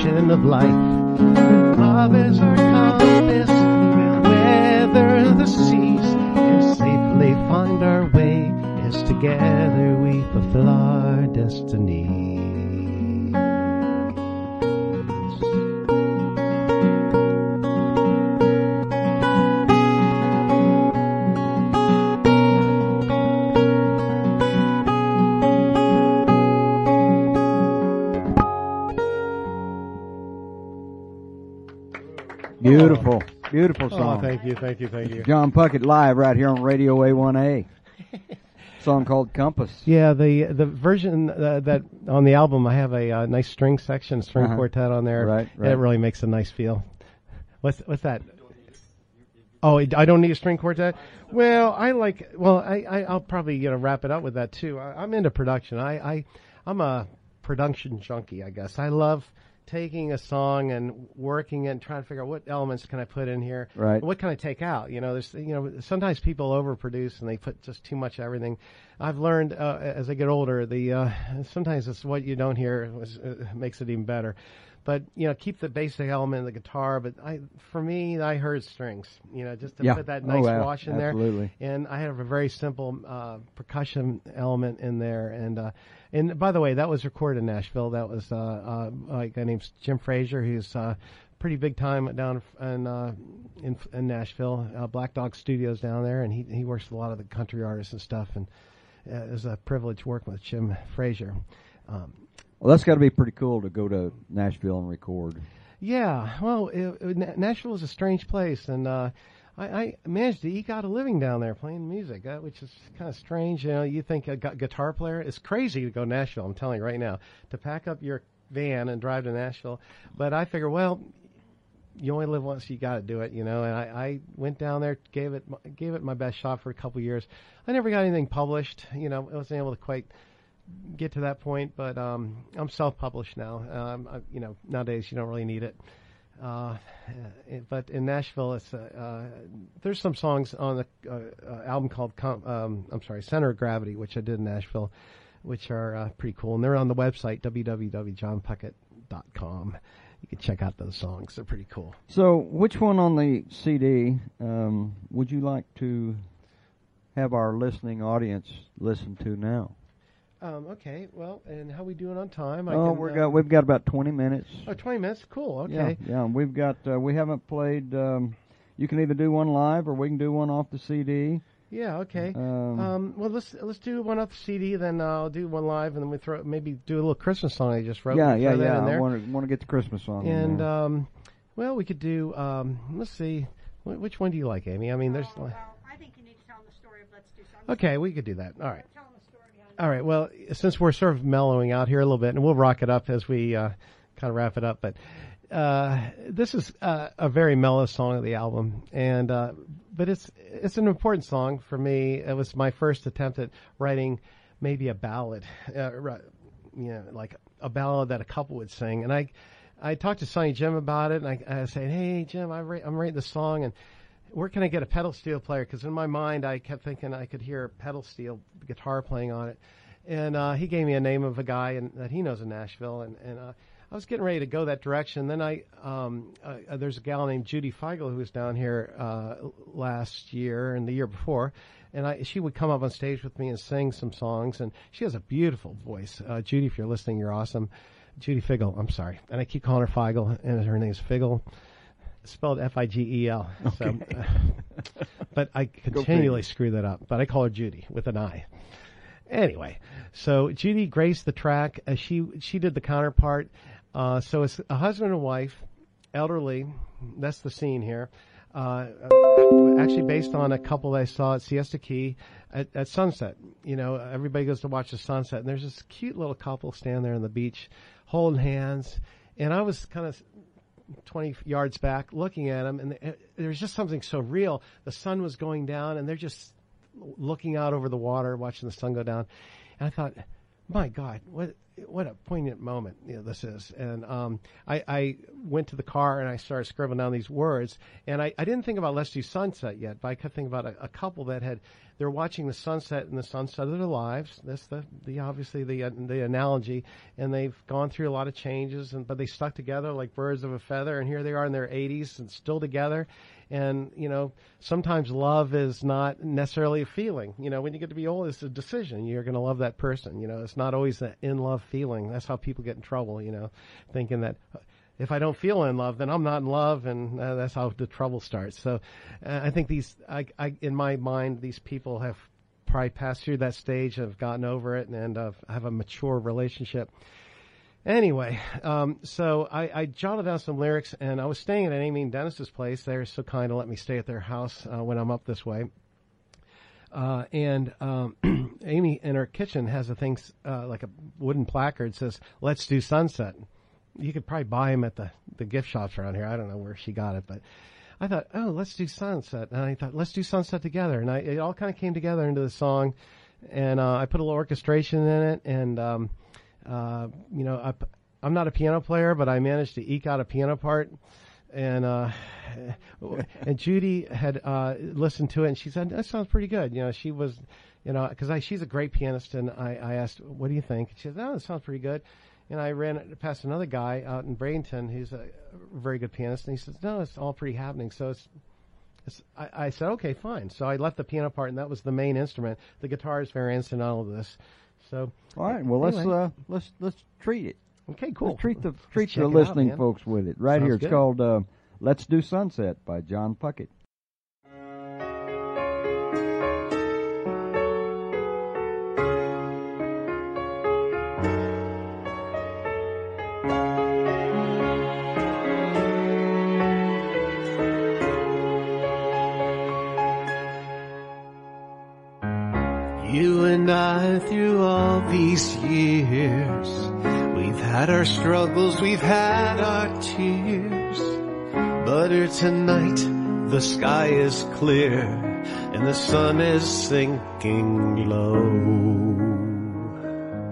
[0.05, 1.79] Ocean of life.
[1.79, 8.53] Love is our compass, we'll weather the seas and safely find our way
[8.87, 12.64] as together we fulfill our destiny.
[34.21, 35.23] Beautiful Oh, thank you, thank you, thank you.
[35.25, 37.67] John Puckett live right here on Radio A1A.
[38.81, 39.71] song called Compass.
[39.87, 43.79] Yeah, the the version uh, that on the album, I have a uh, nice string
[43.79, 44.57] section, string Uh-huh.
[44.57, 45.27] quartet on there.
[45.27, 45.73] Right, right.
[45.73, 46.85] It really makes a nice feel.
[47.63, 48.23] What's what's that?
[49.63, 50.95] Oh, I don't need a string quartet.
[51.33, 52.31] Well, I like.
[52.37, 54.79] Well, I, I I'll probably you know wrap it up with that too.
[54.79, 55.79] I, I'm into production.
[55.79, 56.25] I I
[56.67, 57.07] I'm a
[57.41, 58.43] production junkie.
[58.43, 59.25] I guess I love
[59.67, 63.05] taking a song and working it and trying to figure out what elements can I
[63.05, 63.69] put in here.
[63.75, 64.03] Right.
[64.03, 64.91] What can I take out?
[64.91, 68.25] You know, there's you know sometimes people overproduce and they put just too much of
[68.25, 68.59] everything.
[69.01, 71.11] I've learned uh, as I get older, the uh,
[71.53, 74.37] sometimes it's what you don't hear was, uh, makes it even better.
[74.85, 77.01] But you know, keep the basic element of the guitar.
[77.01, 77.41] But I,
[77.73, 79.09] for me, I heard strings.
[79.33, 79.95] You know, just to Yeah.
[79.95, 80.65] put that Oh, nice wow.
[80.65, 81.51] wash in Absolutely.
[81.59, 81.73] there.
[81.75, 85.29] And I have a very simple uh, percussion element in there.
[85.29, 85.71] And uh,
[86.13, 87.91] and by the way, that was recorded in Nashville.
[87.91, 90.95] That was uh, uh, a guy named Jim Frazier, who's uh,
[91.39, 93.15] pretty big time down in uh,
[93.63, 94.71] in, in Nashville.
[94.77, 97.25] Uh, Black Dog Studios down there, and he he works with a lot of the
[97.25, 98.29] country artists and stuff.
[98.35, 98.47] And
[99.11, 101.35] uh, it was a privilege working with Jim Frazier.
[101.89, 102.13] Um,
[102.65, 105.39] Well, that's got to be pretty cool to go to Nashville and record.
[105.81, 109.11] Yeah, well, it, it, Nashville is a strange place, and uh,
[109.59, 112.75] I, I managed to eke out a living down there playing music, uh, which is
[112.97, 113.65] kind of strange.
[113.65, 116.47] You know, you think a gu- guitar player is crazy to go to Nashville.
[116.47, 117.19] I'm telling you right now,
[117.51, 119.79] to pack up your van and drive to Nashville.
[120.17, 121.03] But I figure, well,
[121.95, 123.65] you only live once, you got to do it, you know.
[123.65, 125.45] And I, I went down there, gave it,
[125.77, 127.29] gave it my best shot for a couple years.
[127.67, 129.29] I never got anything published, you know.
[129.31, 130.07] I wasn't able to quite
[130.97, 133.65] get to that point, but um, I'm self-published now.
[133.71, 135.77] Um, I, you know, nowadays you don't really need it.
[136.43, 136.77] Uh,
[137.49, 139.27] eh, but in Nashville, it's uh, uh,
[139.83, 143.57] there's some songs on the uh, uh, album called Com- um, I'm sorry, Center of
[143.57, 144.91] Gravity, which I did in Nashville,
[145.43, 149.77] which are pretty cool, and they're on the website www.johnpuckett.com.
[150.23, 151.95] You can check out those songs; they're pretty cool.
[152.09, 156.17] So, which one on the CD um, would you like to
[157.15, 158.51] have our listening audience
[158.81, 159.77] listen to now?
[160.45, 162.69] Um, okay, well, and how we doing on time?
[162.69, 164.47] oh, can, we're uh, got we've got about twenty minutes.
[164.69, 165.25] oh, 20 minutes.
[165.31, 165.61] Cool.
[165.61, 165.97] Okay.
[166.07, 166.17] yeah.
[166.17, 167.95] yeah We've got uh, we haven't played.
[167.95, 168.37] Um,
[168.77, 171.41] you can either do one live or we can do one off the CD.
[171.71, 171.97] Yeah.
[172.01, 172.33] Okay.
[172.37, 175.95] Um, Um, well, let's let's do one off the CD, then I'll do one live,
[175.95, 178.19] and then we throw maybe do a little Christmas song I just wrote.
[178.19, 178.79] yeah, yeah, yeah.
[178.79, 180.27] In I want to want to get the Christmas song.
[180.27, 180.69] in and there.
[180.69, 181.09] um,
[181.57, 182.35] well, we could do.
[182.35, 183.47] Um, let's see,
[183.85, 184.93] Wh- which one do you like, Amy?
[184.93, 185.27] I mean, there's.
[185.39, 185.53] Oh, well,
[185.91, 187.71] I think you need to tell them the story of Let's Do Sunset.
[187.79, 188.55] Okay, we could do that.
[188.61, 188.85] All right.
[188.95, 190.05] Tell them the story behind All right.
[190.05, 192.91] Well, since we're sort of mellowing out here a little bit, and we'll rock it
[192.91, 193.71] up as we uh,
[194.17, 194.97] kind of wrap it up, but
[195.51, 199.53] uh, this is uh, a very mellow song of the album, and uh,
[199.93, 202.15] but it's it's an important song for me.
[202.21, 204.21] It was my first attempt at writing
[204.61, 205.43] maybe a ballad,
[205.77, 205.91] uh,
[206.77, 209.31] you know, like a ballad that a couple would sing, and I.
[209.83, 212.95] I talked to Sonny Jim about it, and I, I said, "Hey Jim, I I'm
[212.95, 213.75] writing this song, and
[214.35, 215.65] where can I get a pedal steel player?
[215.65, 219.49] Because in my mind, I kept thinking I could hear pedal steel guitar playing on
[219.49, 219.59] it.
[220.07, 222.49] And uh, he gave me a name of a guy in, that he knows in
[222.49, 223.53] Nashville, and, and uh,
[223.91, 225.29] I was getting ready to go that direction.
[225.29, 228.93] Then I, um, uh, uh, there's a gal named Judy Feigl who was down here
[228.99, 229.37] uh,
[229.73, 231.53] last year and the year before,
[231.95, 234.61] and I, she would come up on stage with me and sing some songs.
[234.61, 236.21] And she has a beautiful voice.
[236.27, 237.71] Uh, Judy, if you're listening, you're awesome.
[238.19, 240.79] Judy Figel, I'm sorry, and I keep calling her Feigl, and her
[242.25, 243.51] name Figel, spelled F-I-G-E-L.
[243.79, 243.99] So,
[245.35, 247.07] but I continually screw that up.
[247.09, 248.47] But I call her Judy with an I.
[249.31, 249.79] Anyway,
[250.13, 251.81] so Judy graced the track.
[251.87, 253.49] Uh, she she did the counterpart.
[253.95, 255.63] Uh, so it's a husband and wife,
[256.13, 256.67] elderly.
[257.19, 258.11] That's the scene here.
[258.55, 258.87] Uh,
[259.79, 262.17] actually based on a couple that I saw at Siesta Key
[262.53, 263.37] at, at sunset.
[263.65, 267.03] You know, everybody goes to watch the sunset, and there's this cute little couple standing
[267.03, 267.69] there on the beach,
[268.07, 269.01] holding hands.
[269.37, 270.23] And I was kind of
[271.07, 274.63] 20 yards back looking at them, and there there's just something so real.
[274.85, 276.53] The sun was going down, and they're just
[276.95, 279.27] looking out over the water, watching the sun go down.
[279.81, 280.15] And I thought,
[280.69, 281.55] my God, what
[281.87, 283.73] what a poignant moment you know, this is.
[283.77, 287.79] And um, I, I went to the car and I started scribbling down these words.
[288.07, 290.67] And I, I didn't think about Let's Do Sunset yet, but I could think about
[290.67, 291.61] a, a couple that had
[291.99, 294.41] they're watching the sunset and the sunset of their lives.
[294.43, 296.85] That's the, the obviously the uh, the analogy.
[297.19, 300.43] And they've gone through a lot of changes, and but they stuck together like birds
[300.43, 300.99] of a feather.
[300.99, 303.07] And here they are in their 80s and still together.
[303.51, 307.35] And you know, sometimes love is not necessarily a feeling.
[307.39, 309.07] You know, when you get to be old, it's a decision.
[309.07, 310.21] You're going to love that person.
[310.21, 312.11] You know, it's not always an in love feeling.
[312.11, 313.23] That's how people get in trouble.
[313.23, 313.51] You know,
[313.93, 314.37] thinking that
[314.99, 317.71] if I don't feel in love, then I'm not in love, and uh, that's how
[317.71, 318.61] the trouble starts.
[318.61, 318.81] So,
[319.25, 322.17] uh, I think these, I, I, in my mind, these people have
[322.67, 326.91] probably passed through that stage, have gotten over it, and, uh, have a mature relationship.
[327.87, 332.01] Anyway, um, so I, I, jotted down some lyrics, and I was staying at Amy
[332.01, 332.83] and Dennis's place.
[332.83, 335.45] They're so kind to let me stay at their house uh, when I'm up this
[335.45, 335.65] way.
[336.91, 338.17] Uh, and um,
[338.65, 340.17] Amy in her kitchen has a thing
[340.47, 340.89] uh, like a
[341.19, 343.35] wooden placard says "Let's do sunset."
[343.99, 346.27] You could probably buy them at the the gift shops around here.
[346.27, 347.41] I don't know where she got it, but
[348.01, 351.19] I thought, oh, let's do sunset, and I thought, let's do sunset together, and I,
[351.19, 352.95] it all kind of came together into the song,
[353.51, 356.11] and uh, I put a little orchestration in it, and um,
[356.67, 357.73] uh, you know, I,
[358.23, 360.91] I'm not a piano player, but I managed to eke out a piano part.
[361.53, 362.11] And uh,
[363.43, 366.75] and Judy had uh, listened to it, and she said that sounds pretty good.
[366.75, 367.39] You know, she was,
[367.85, 370.91] you know, because she's a great pianist, and I, I asked, "What do you think?"
[370.97, 372.03] She said, "Oh, that sounds pretty good."
[372.51, 375.27] And I ran past another guy out in Bradenton who's a
[375.73, 378.29] very good pianist, and he says, "No, it's all pretty happening." So it's
[379.07, 380.51] it's, I, I, said, okay, fine.
[380.51, 382.59] So I left the piano part, and that was the main instrument.
[382.81, 384.39] The guitar is very incidental to this.
[384.91, 386.05] So all right, well anyway.
[386.05, 387.57] let's uh, let's let's treat it.
[387.91, 388.31] Okay, cool.
[388.31, 390.75] Let's treat the treat the it out, listening folks with it right Sounds here.
[390.75, 390.91] It's good.
[390.91, 391.41] called uh,
[391.81, 393.69] "Let's Do Sunset" by John Puckett.
[423.65, 425.01] Sky is clear
[425.73, 428.43] and the sun is sinking low.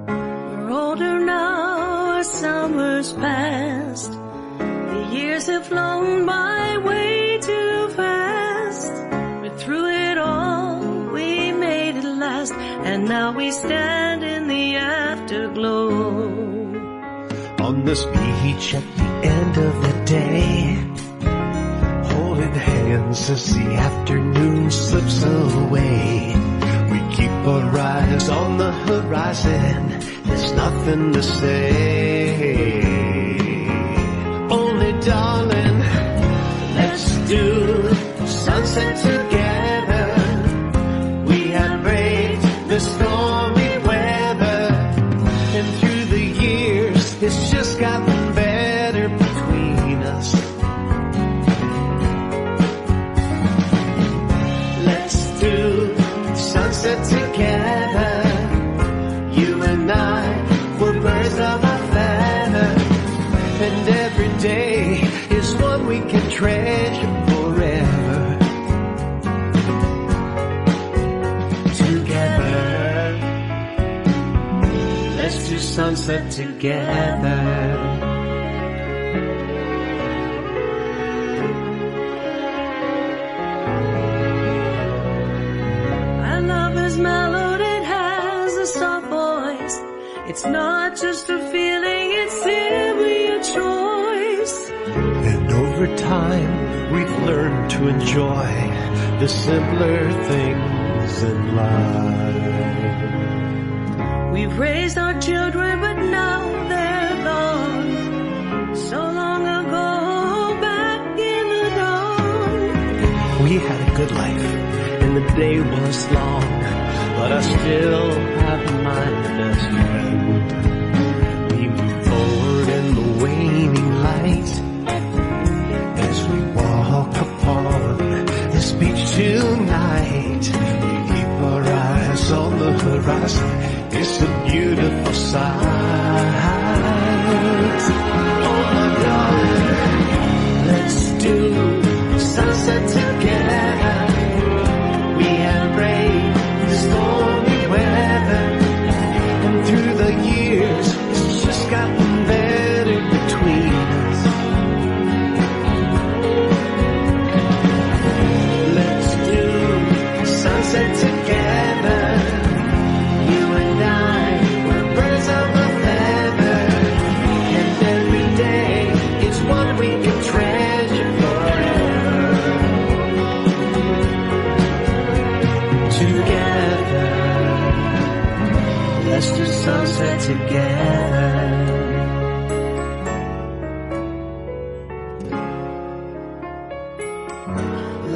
[0.09, 4.13] We're older now, our summer's past.
[4.59, 8.93] The years have flown by way too fast.
[9.43, 10.81] But through it all,
[11.13, 12.53] we made it last.
[12.53, 15.91] And now we stand in the afterglow.
[17.61, 18.92] On this beach at
[23.13, 26.35] hands as the afternoon slips away.
[26.91, 29.89] We keep our eyes on the horizon,
[30.25, 32.83] there's nothing to say.
[34.51, 35.79] Only darling,
[36.77, 37.95] let's do
[38.27, 39.22] sunset
[88.67, 89.77] soft voice.
[90.29, 94.71] It's not just a feeling, it's simply a choice.
[95.31, 98.49] And over time, we've learned to enjoy
[99.21, 103.32] the simpler things in life.
[104.43, 108.75] We've raised our children, but now they're gone.
[108.75, 113.43] So long ago, back in the dawn.
[113.45, 114.49] We had a good life,
[115.03, 116.43] and the day was long,
[117.19, 118.11] but I still
[118.43, 119.05] have my
[119.39, 120.45] best friend.
[121.53, 124.51] We move forward in the waning light
[126.09, 130.45] as we walk upon this beach tonight.
[130.83, 133.51] We keep our eyes on the horizon.
[133.95, 136.72] It's a beautiful sight.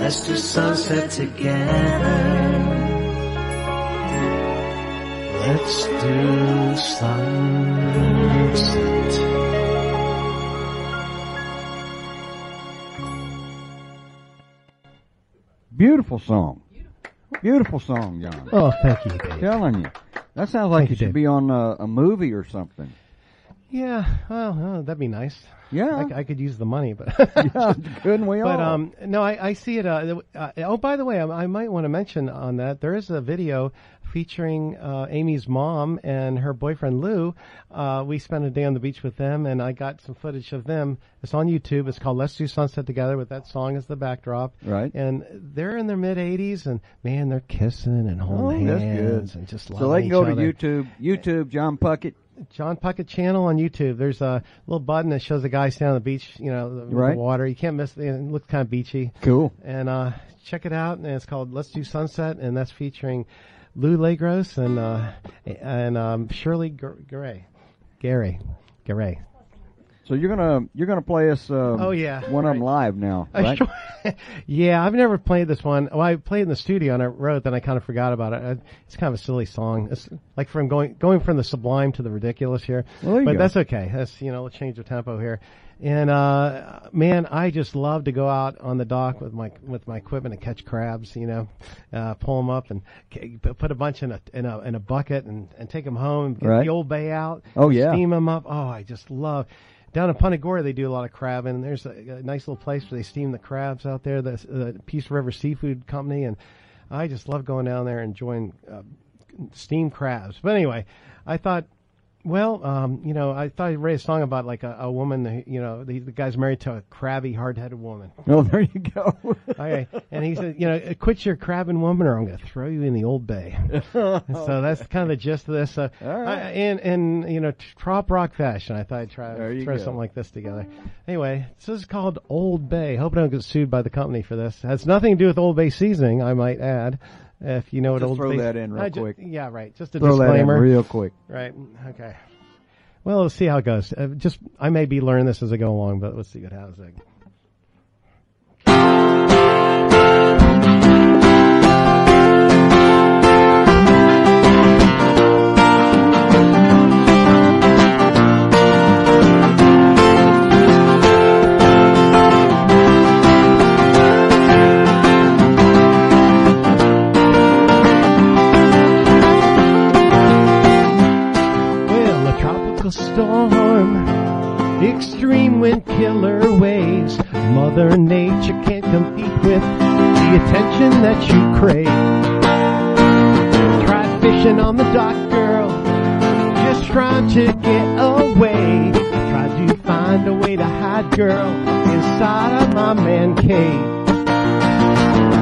[0.06, 2.04] Let's do sunset together.
[5.40, 7.66] Let's do sunset.
[15.76, 16.62] Beautiful song.
[17.42, 18.48] Beautiful song, John.
[18.52, 19.40] Oh, thank you, Dave.
[19.40, 19.90] Telling you.
[20.34, 21.14] That sounds like Thank it you, should Dave.
[21.14, 22.92] be on a, a movie or something.
[23.70, 25.36] Yeah, well, uh, that'd be nice.
[25.72, 26.04] Yeah.
[26.14, 29.52] I, I could use the money, but yeah, couldn't we But um, no, I, I
[29.54, 29.86] see it.
[29.86, 32.94] Uh, uh, oh, by the way, I, I might want to mention on that there
[32.94, 33.72] is a video
[34.12, 37.34] featuring uh, Amy's mom and her boyfriend Lou.
[37.70, 40.52] Uh, we spent a day on the beach with them, and I got some footage
[40.52, 40.98] of them.
[41.24, 41.88] It's on YouTube.
[41.88, 44.54] It's called "Let's Do Sunset Together" with that song as the backdrop.
[44.62, 44.94] Right.
[44.94, 49.48] And they're in their mid 80s, and man, they're kissing and holding Oh, hands and
[49.48, 50.52] just loving so they can go to other.
[50.52, 52.14] YouTube, YouTube, John Puckett.
[52.50, 53.96] John Puckett channel on YouTube.
[53.98, 56.84] There's a little button that shows a guy standing on the beach, you know, the,
[56.86, 57.12] with Right.
[57.14, 57.46] the water.
[57.46, 58.04] You can't miss it.
[58.04, 59.12] It looks kind of beachy.
[59.22, 59.52] Cool.
[59.64, 60.12] And uh,
[60.44, 60.98] check it out.
[60.98, 63.26] And it's called Let's Do Sunset, and that's featuring
[63.74, 65.12] Lou Legros and uh,
[65.60, 67.46] and um, Shirley Gray,
[68.00, 68.38] Gary,
[68.84, 69.20] Gary.
[70.08, 71.50] So you're gonna you're gonna play us.
[71.50, 72.30] Um, Oh, yeah.
[72.30, 73.58] one of them live now, right?
[74.46, 75.88] yeah, I've never played this one.
[75.90, 78.32] Well, I played in the studio and I wrote, then I kind of forgot about
[78.32, 78.60] it.
[78.86, 79.88] It's kind of a silly song.
[79.90, 82.84] It's like from going going from the sublime to the ridiculous here.
[83.02, 83.38] Well, but go.
[83.38, 83.90] that's okay.
[83.92, 85.40] That's you know, a change of tempo here.
[85.82, 89.86] And uh man, I just love to go out on the dock with my with
[89.88, 91.14] my equipment and catch crabs.
[91.16, 91.48] You know,
[91.92, 92.82] uh, pull them up and
[93.58, 96.34] put a bunch in a in a in a bucket and and take them home.
[96.34, 96.62] Get Right.
[96.64, 97.42] the old bay out.
[97.56, 97.92] Oh, yeah.
[97.92, 98.44] steam them up.
[98.46, 99.46] Oh, I just love.
[99.96, 101.54] Down in Punta Gorda, they do a lot of crabbing.
[101.54, 104.20] And there's a, a nice little place where they steam the crabs out there.
[104.20, 106.36] The, Peace River Seafood Company, and
[106.90, 108.82] I just love going down there and enjoying uh,
[109.54, 110.38] steamed crabs.
[110.42, 110.84] But anyway,
[111.26, 111.64] I thought,
[112.26, 115.24] well, um, you know, I thought I'd write a song about like a, a woman.
[115.24, 118.10] who, You know, the, the guy's married to a crabby, hard-headed woman.
[118.28, 119.16] Oh, there you go.
[119.48, 122.66] Okay, and he said, you know, quit your crabbing woman, or I'm going to throw
[122.68, 123.56] you in the old bay.
[123.92, 125.78] So that's kind of the gist of this.
[125.78, 126.38] Uh, All right.
[126.46, 129.76] I, in in you know trop rock fashion, I thought I'd try throw go.
[129.78, 130.66] something like this together.
[131.08, 132.96] Anyway, so this is called Old Bay.
[132.96, 134.56] Hope I don't get sued by the company for this.
[134.62, 136.98] It has nothing to do with Old Bay seasoning, I might add.
[137.40, 139.16] If you know what Just Old throw Bay, that in real ju- quick.
[139.20, 139.74] yeah, right.
[139.76, 140.60] Just a Throw that in disclaimer.
[140.60, 141.12] real quick.
[141.28, 141.52] Right.
[141.88, 142.16] Okay.
[143.04, 143.92] Well, let's see how it goes.
[143.92, 146.52] Uh, just I may be learning this as I go along, but let's see what
[146.52, 146.78] happens.
[175.56, 177.18] Extreme wind killer waves.
[177.32, 181.86] Mother Nature can't compete with the attention that you crave.
[183.86, 185.68] Try fishing on the dock, girl,
[186.64, 188.92] just trying to get away.
[189.30, 191.48] Tried to find a way to hide, girl,
[191.90, 194.06] inside of my man cave.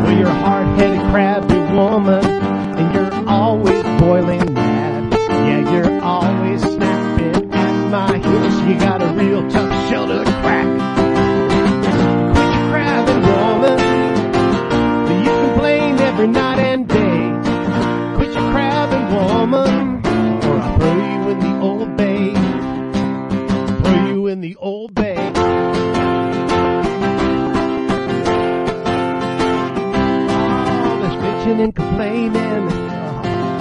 [0.05, 5.12] Well, you're a hard-headed, crabby woman, and you're always boiling mad.
[5.12, 8.61] Yeah, you're always snapping at my heels.
[8.69, 9.74] You got a real tough
[10.45, 10.69] crack.
[12.35, 13.79] Quit your crabbing, woman.
[15.25, 17.33] You complain every night and day.
[18.16, 20.03] Quit your crabbing, woman.
[20.45, 22.35] Or I'll throw you in the old bay.
[23.83, 25.16] Throw you in the old bay.
[30.85, 32.69] All this bitching and complaining.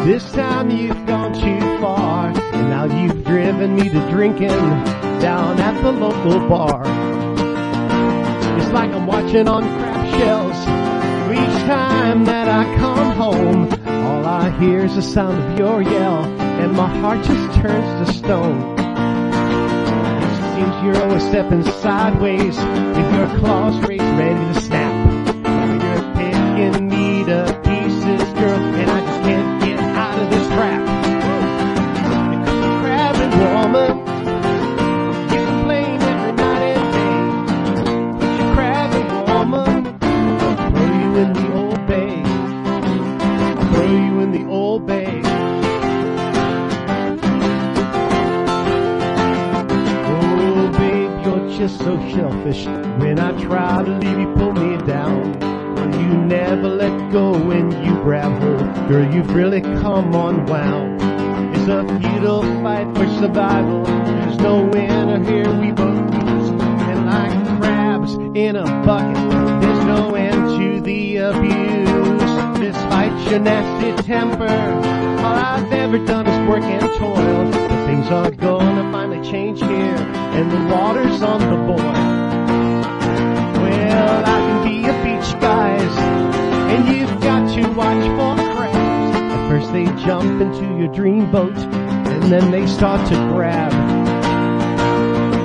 [0.05, 5.81] This time you've gone too far, and now you've driven me to drinking down at
[5.81, 6.81] the local bar.
[8.57, 10.57] It's like I'm watching on crab shells.
[11.31, 13.71] Each time that I come home,
[14.05, 16.25] all I hear is the sound of your yell,
[16.59, 18.77] and my heart just turns to stone.
[20.23, 24.82] It seems you're always stepping sideways with your claws raised ready to snap.
[53.53, 55.39] Try to leave, you pull me down.
[55.75, 58.87] Well, you never let go when you grab hold.
[58.89, 60.99] Girl, you've really come unwound.
[61.55, 63.83] It's a futile fight for survival.
[63.83, 66.49] There's no winner here, we both lose.
[66.89, 69.21] And like crabs in a bucket,
[69.61, 72.59] there's no end to the abuse.
[72.59, 74.49] Despite your nasty temper,
[75.23, 77.51] all I've ever done is work and toil.
[77.51, 79.95] But things are gonna finally change here,
[80.37, 82.12] and the water's on the boil.
[83.93, 85.93] Well, I can be a beach guys,
[86.73, 89.15] and you've got to watch for crabs.
[89.33, 93.71] At first they jump into your dream boat, and then they start to grab.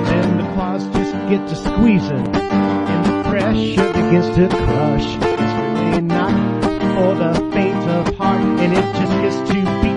[0.07, 5.07] Then the claws just get to squeezing, and the pressure begins to crush.
[5.21, 5.53] It's
[5.85, 6.33] really not
[6.95, 9.88] for the faint of heart, and it just gets to be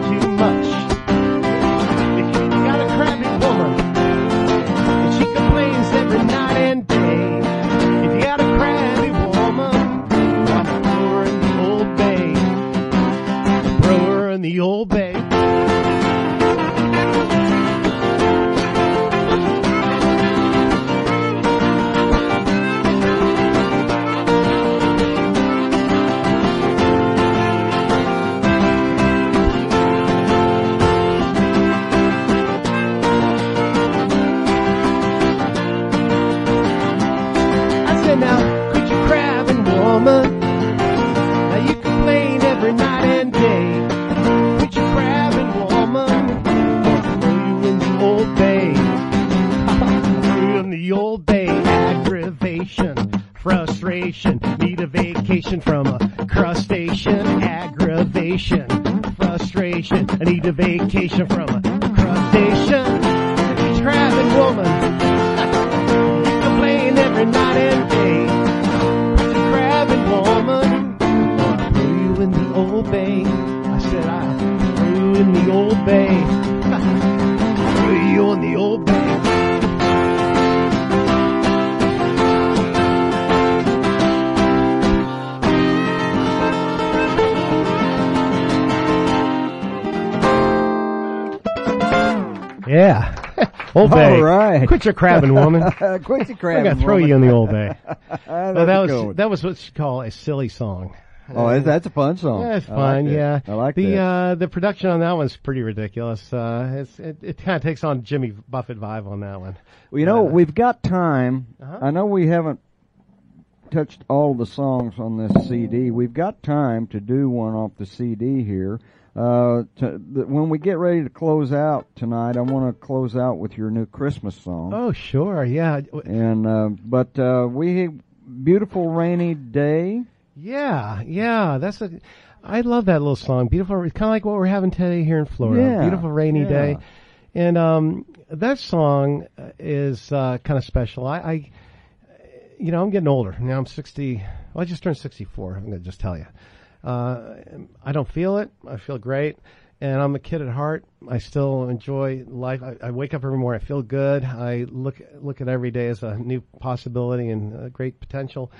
[93.83, 94.17] Old Bay.
[94.17, 94.67] All right.
[94.67, 95.71] Quit your crabbing, woman.
[96.05, 96.67] Quit your crabbing.
[96.69, 97.09] I'm gonna throw woman.
[97.09, 97.77] you in the old bay.
[98.27, 100.97] No, that was that was what you call a silly song.
[101.35, 102.43] Oh, that's- that's a fun song.
[102.43, 103.07] Yeah, it's I like fun.
[103.13, 104.01] yeah, I like the that.
[104.01, 106.33] uh the production on that one's pretty ridiculous.
[106.33, 109.57] Uh, it's, it it kind of takes on Jimmy Buffett vibe on that one.
[109.91, 111.47] Well, you know, Uh, we've got time.
[111.63, 111.79] Uh-huh.
[111.81, 112.61] I know we haven't
[113.71, 115.91] touched all the songs on this CD.
[115.91, 118.81] We've got time to do one off the CD here.
[119.15, 123.35] Uh, to, when we get ready to close out tonight, I want to close out
[123.39, 124.73] with your new Christmas song.
[124.75, 127.89] Oh, sure, yeah, And uh, but uh, we
[128.43, 130.03] beautiful rainy day.
[130.35, 131.59] yeah, yeah.
[131.59, 131.91] That's a.
[132.43, 133.49] I love that little song.
[133.49, 133.83] Beautiful.
[133.83, 135.63] It's kind of like what we're having today here in Florida.
[135.63, 136.49] Yeah, Beautiful rainy yeah.
[136.49, 136.77] day,
[137.35, 139.27] and um, that song
[139.59, 141.07] is uh, kind of special.
[141.07, 141.51] I, I,
[142.59, 143.59] you know, I'm getting older now.
[143.59, 144.23] I'm 60.
[144.55, 145.57] Well, I just turned 64.
[145.57, 146.27] I'm gonna just tell you.
[146.85, 147.35] Uh,
[147.85, 148.51] I don't feel it.
[148.67, 149.39] I feel great.
[149.81, 150.85] And I'm a kid at heart.
[151.09, 152.63] I still enjoy life.
[152.63, 153.61] I, I wake up every morning.
[153.63, 154.25] I feel good.
[154.25, 158.53] I look look at every day as a new possibility and a great potential.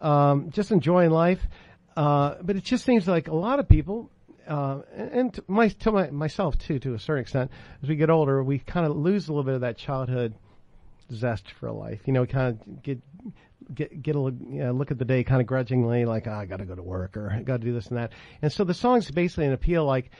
[0.00, 1.40] Um, just enjoying life.
[1.96, 4.10] Uh, but it just seems like a lot of people,
[4.48, 7.50] uh, and, to, my, to my, myself too, to a certain extent,
[7.82, 10.34] as we get older, we kind of lose a little bit of that childhood
[11.12, 12.00] zest for life.
[12.06, 13.00] You know, kind of get
[13.74, 16.32] get get a look, you know, look at the day kind of grudgingly, like oh,
[16.32, 18.12] I got to go to work or I got to do this and that.
[18.40, 20.10] And so the song's basically an appeal, like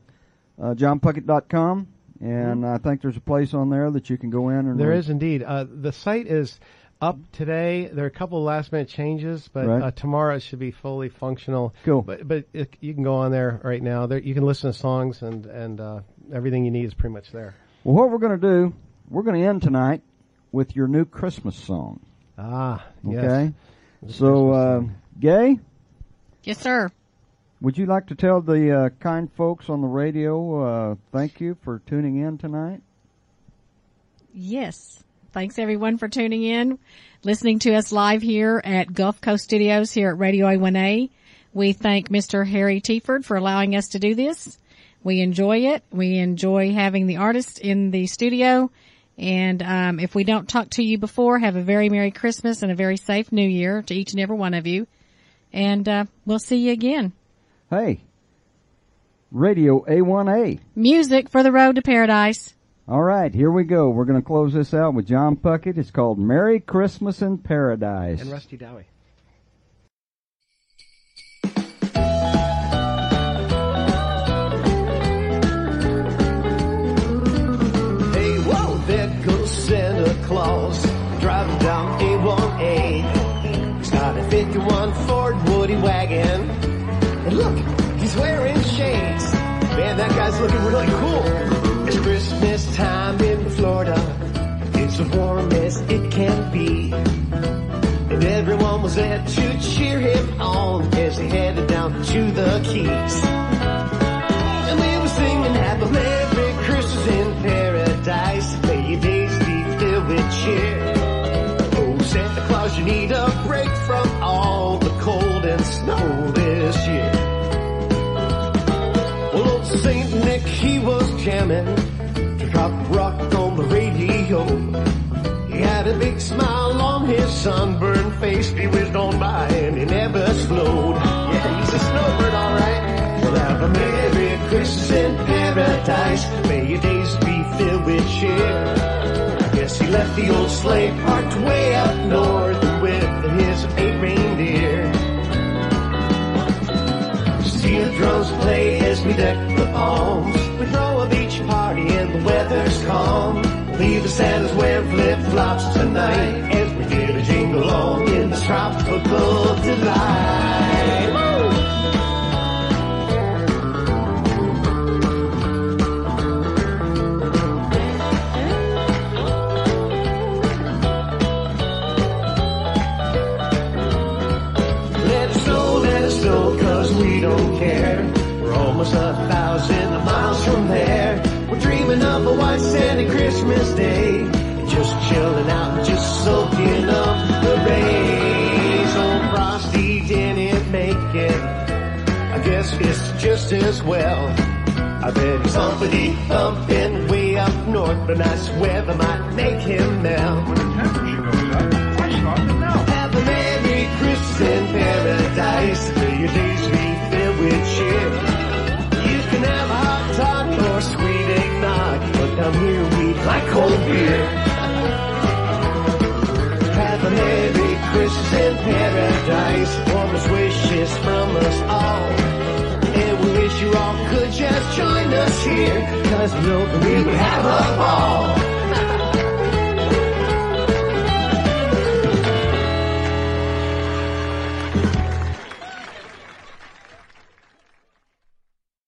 [0.59, 1.87] uh, johnpuckett.com,
[2.21, 4.79] and I think there's a place on there that you can go in and Mm-hmm.
[4.79, 5.43] There is indeed.
[5.43, 6.59] Uh, the site is
[7.01, 7.89] up today.
[7.91, 9.83] There are a couple of last minute changes, but Right.
[9.83, 11.73] uh, tomorrow it should be fully functional.
[11.83, 12.01] Cool.
[12.01, 14.05] But but it, you can go on there right now.
[14.07, 15.99] There you can listen to songs and and uh,
[16.33, 17.55] everything you need is pretty much there.
[17.83, 18.73] Well, what we're going to do,
[19.09, 20.01] we're going to end tonight
[20.51, 21.99] with your new Christmas song.
[22.37, 23.23] Ah, yes.
[23.23, 23.53] Okay.
[24.03, 24.83] The So, uh.
[25.19, 25.59] Gay,
[26.43, 26.89] Yes, sir.
[27.61, 31.55] would you like to tell the uh, kind folks on the radio uh, thank you
[31.63, 32.81] for tuning in tonight?
[34.33, 35.03] Yes.
[35.35, 36.79] Thanks everyone for tuning in,
[37.23, 41.09] listening to us live here at Gulf Coast Studios here at Radio A1A.
[41.51, 42.47] We thank Mr.
[42.47, 44.57] Harry Tieford for allowing us to do this.
[45.03, 45.83] We enjoy it.
[45.91, 48.71] We enjoy having the artist in the studio.
[49.17, 52.71] And um, if we don't talk to you before, have a very Merry Christmas and
[52.71, 54.87] a very safe New Year to each and every one of you.
[55.51, 57.11] And uh, we'll see you again.
[57.69, 57.99] Hey,
[59.31, 60.61] Radio A1A.
[60.77, 62.53] Music for the road to paradise.
[62.87, 63.89] All right, here we go.
[63.89, 65.77] We're going to close this out with John Puckett.
[65.77, 68.21] It's called Merry Christmas in Paradise.
[68.21, 68.85] and Rusty Dowie.
[77.05, 80.81] Hey, whoa, there goes Santa Claus
[81.19, 83.77] driving down A1A.
[83.77, 86.49] He's got a 51 Ford Woody wagon.
[87.27, 87.55] And look,
[87.99, 89.25] he's wearing shades.
[89.77, 91.87] Man, that guy's looking really cool.
[91.87, 93.95] It's Christmas time in Florida.
[94.73, 96.91] It's the warmest it can be.
[96.91, 103.15] And everyone was there to cheer him on as he headed down to the Keys.
[104.69, 108.61] And they were singing Happy Merry Christmas in Paradise.
[108.63, 110.93] May your days be filled with cheer.
[111.77, 117.11] Oh, Santa Claus, you need a break from all the cold and snow this year.
[119.33, 121.94] Well, old Saint Nick, he was jamming
[122.55, 124.39] trop rock on the radio.
[125.51, 128.49] He had a big smile on his sunburned face.
[128.49, 130.95] He whizzed on by and he never slowed.
[130.95, 132.83] Yeah, he's a snowbird, alright.
[133.21, 136.23] Well, have a Merry Christmas in paradise.
[136.47, 138.57] May your days be filled with cheer.
[139.45, 144.74] I guess he left the old sleigh parked way up north with his eight reindeer.
[147.95, 150.35] Drums play as we deck the palms.
[150.59, 153.41] We throw a beach party and the weather's calm.
[153.69, 158.43] We'll Leave the Santa's wearing flip-flops tonight as we get a jingle along in this
[158.43, 160.74] tropical delight.
[183.09, 184.23] Christmas Day.
[184.67, 188.95] Just chilling out, just soaking up the rays.
[188.95, 191.41] Old Frosty didn't make it.
[192.35, 194.27] I guess it's just as well.
[195.03, 200.57] I bet he's humpity thumping way up north, but nice weather might make him melt.
[202.87, 205.95] Have a Merry Christmas paradise.
[205.95, 208.34] May your days be filled with cheer.
[210.91, 214.25] Sweet eggnog, but down here we like cold beer.
[216.79, 219.73] Have a Merry Christmas in paradise.
[219.93, 222.05] Warmest wishes from us all.
[223.03, 225.81] And we wish you all could just join us here,
[226.11, 228.54] cause we know that we would have a ball.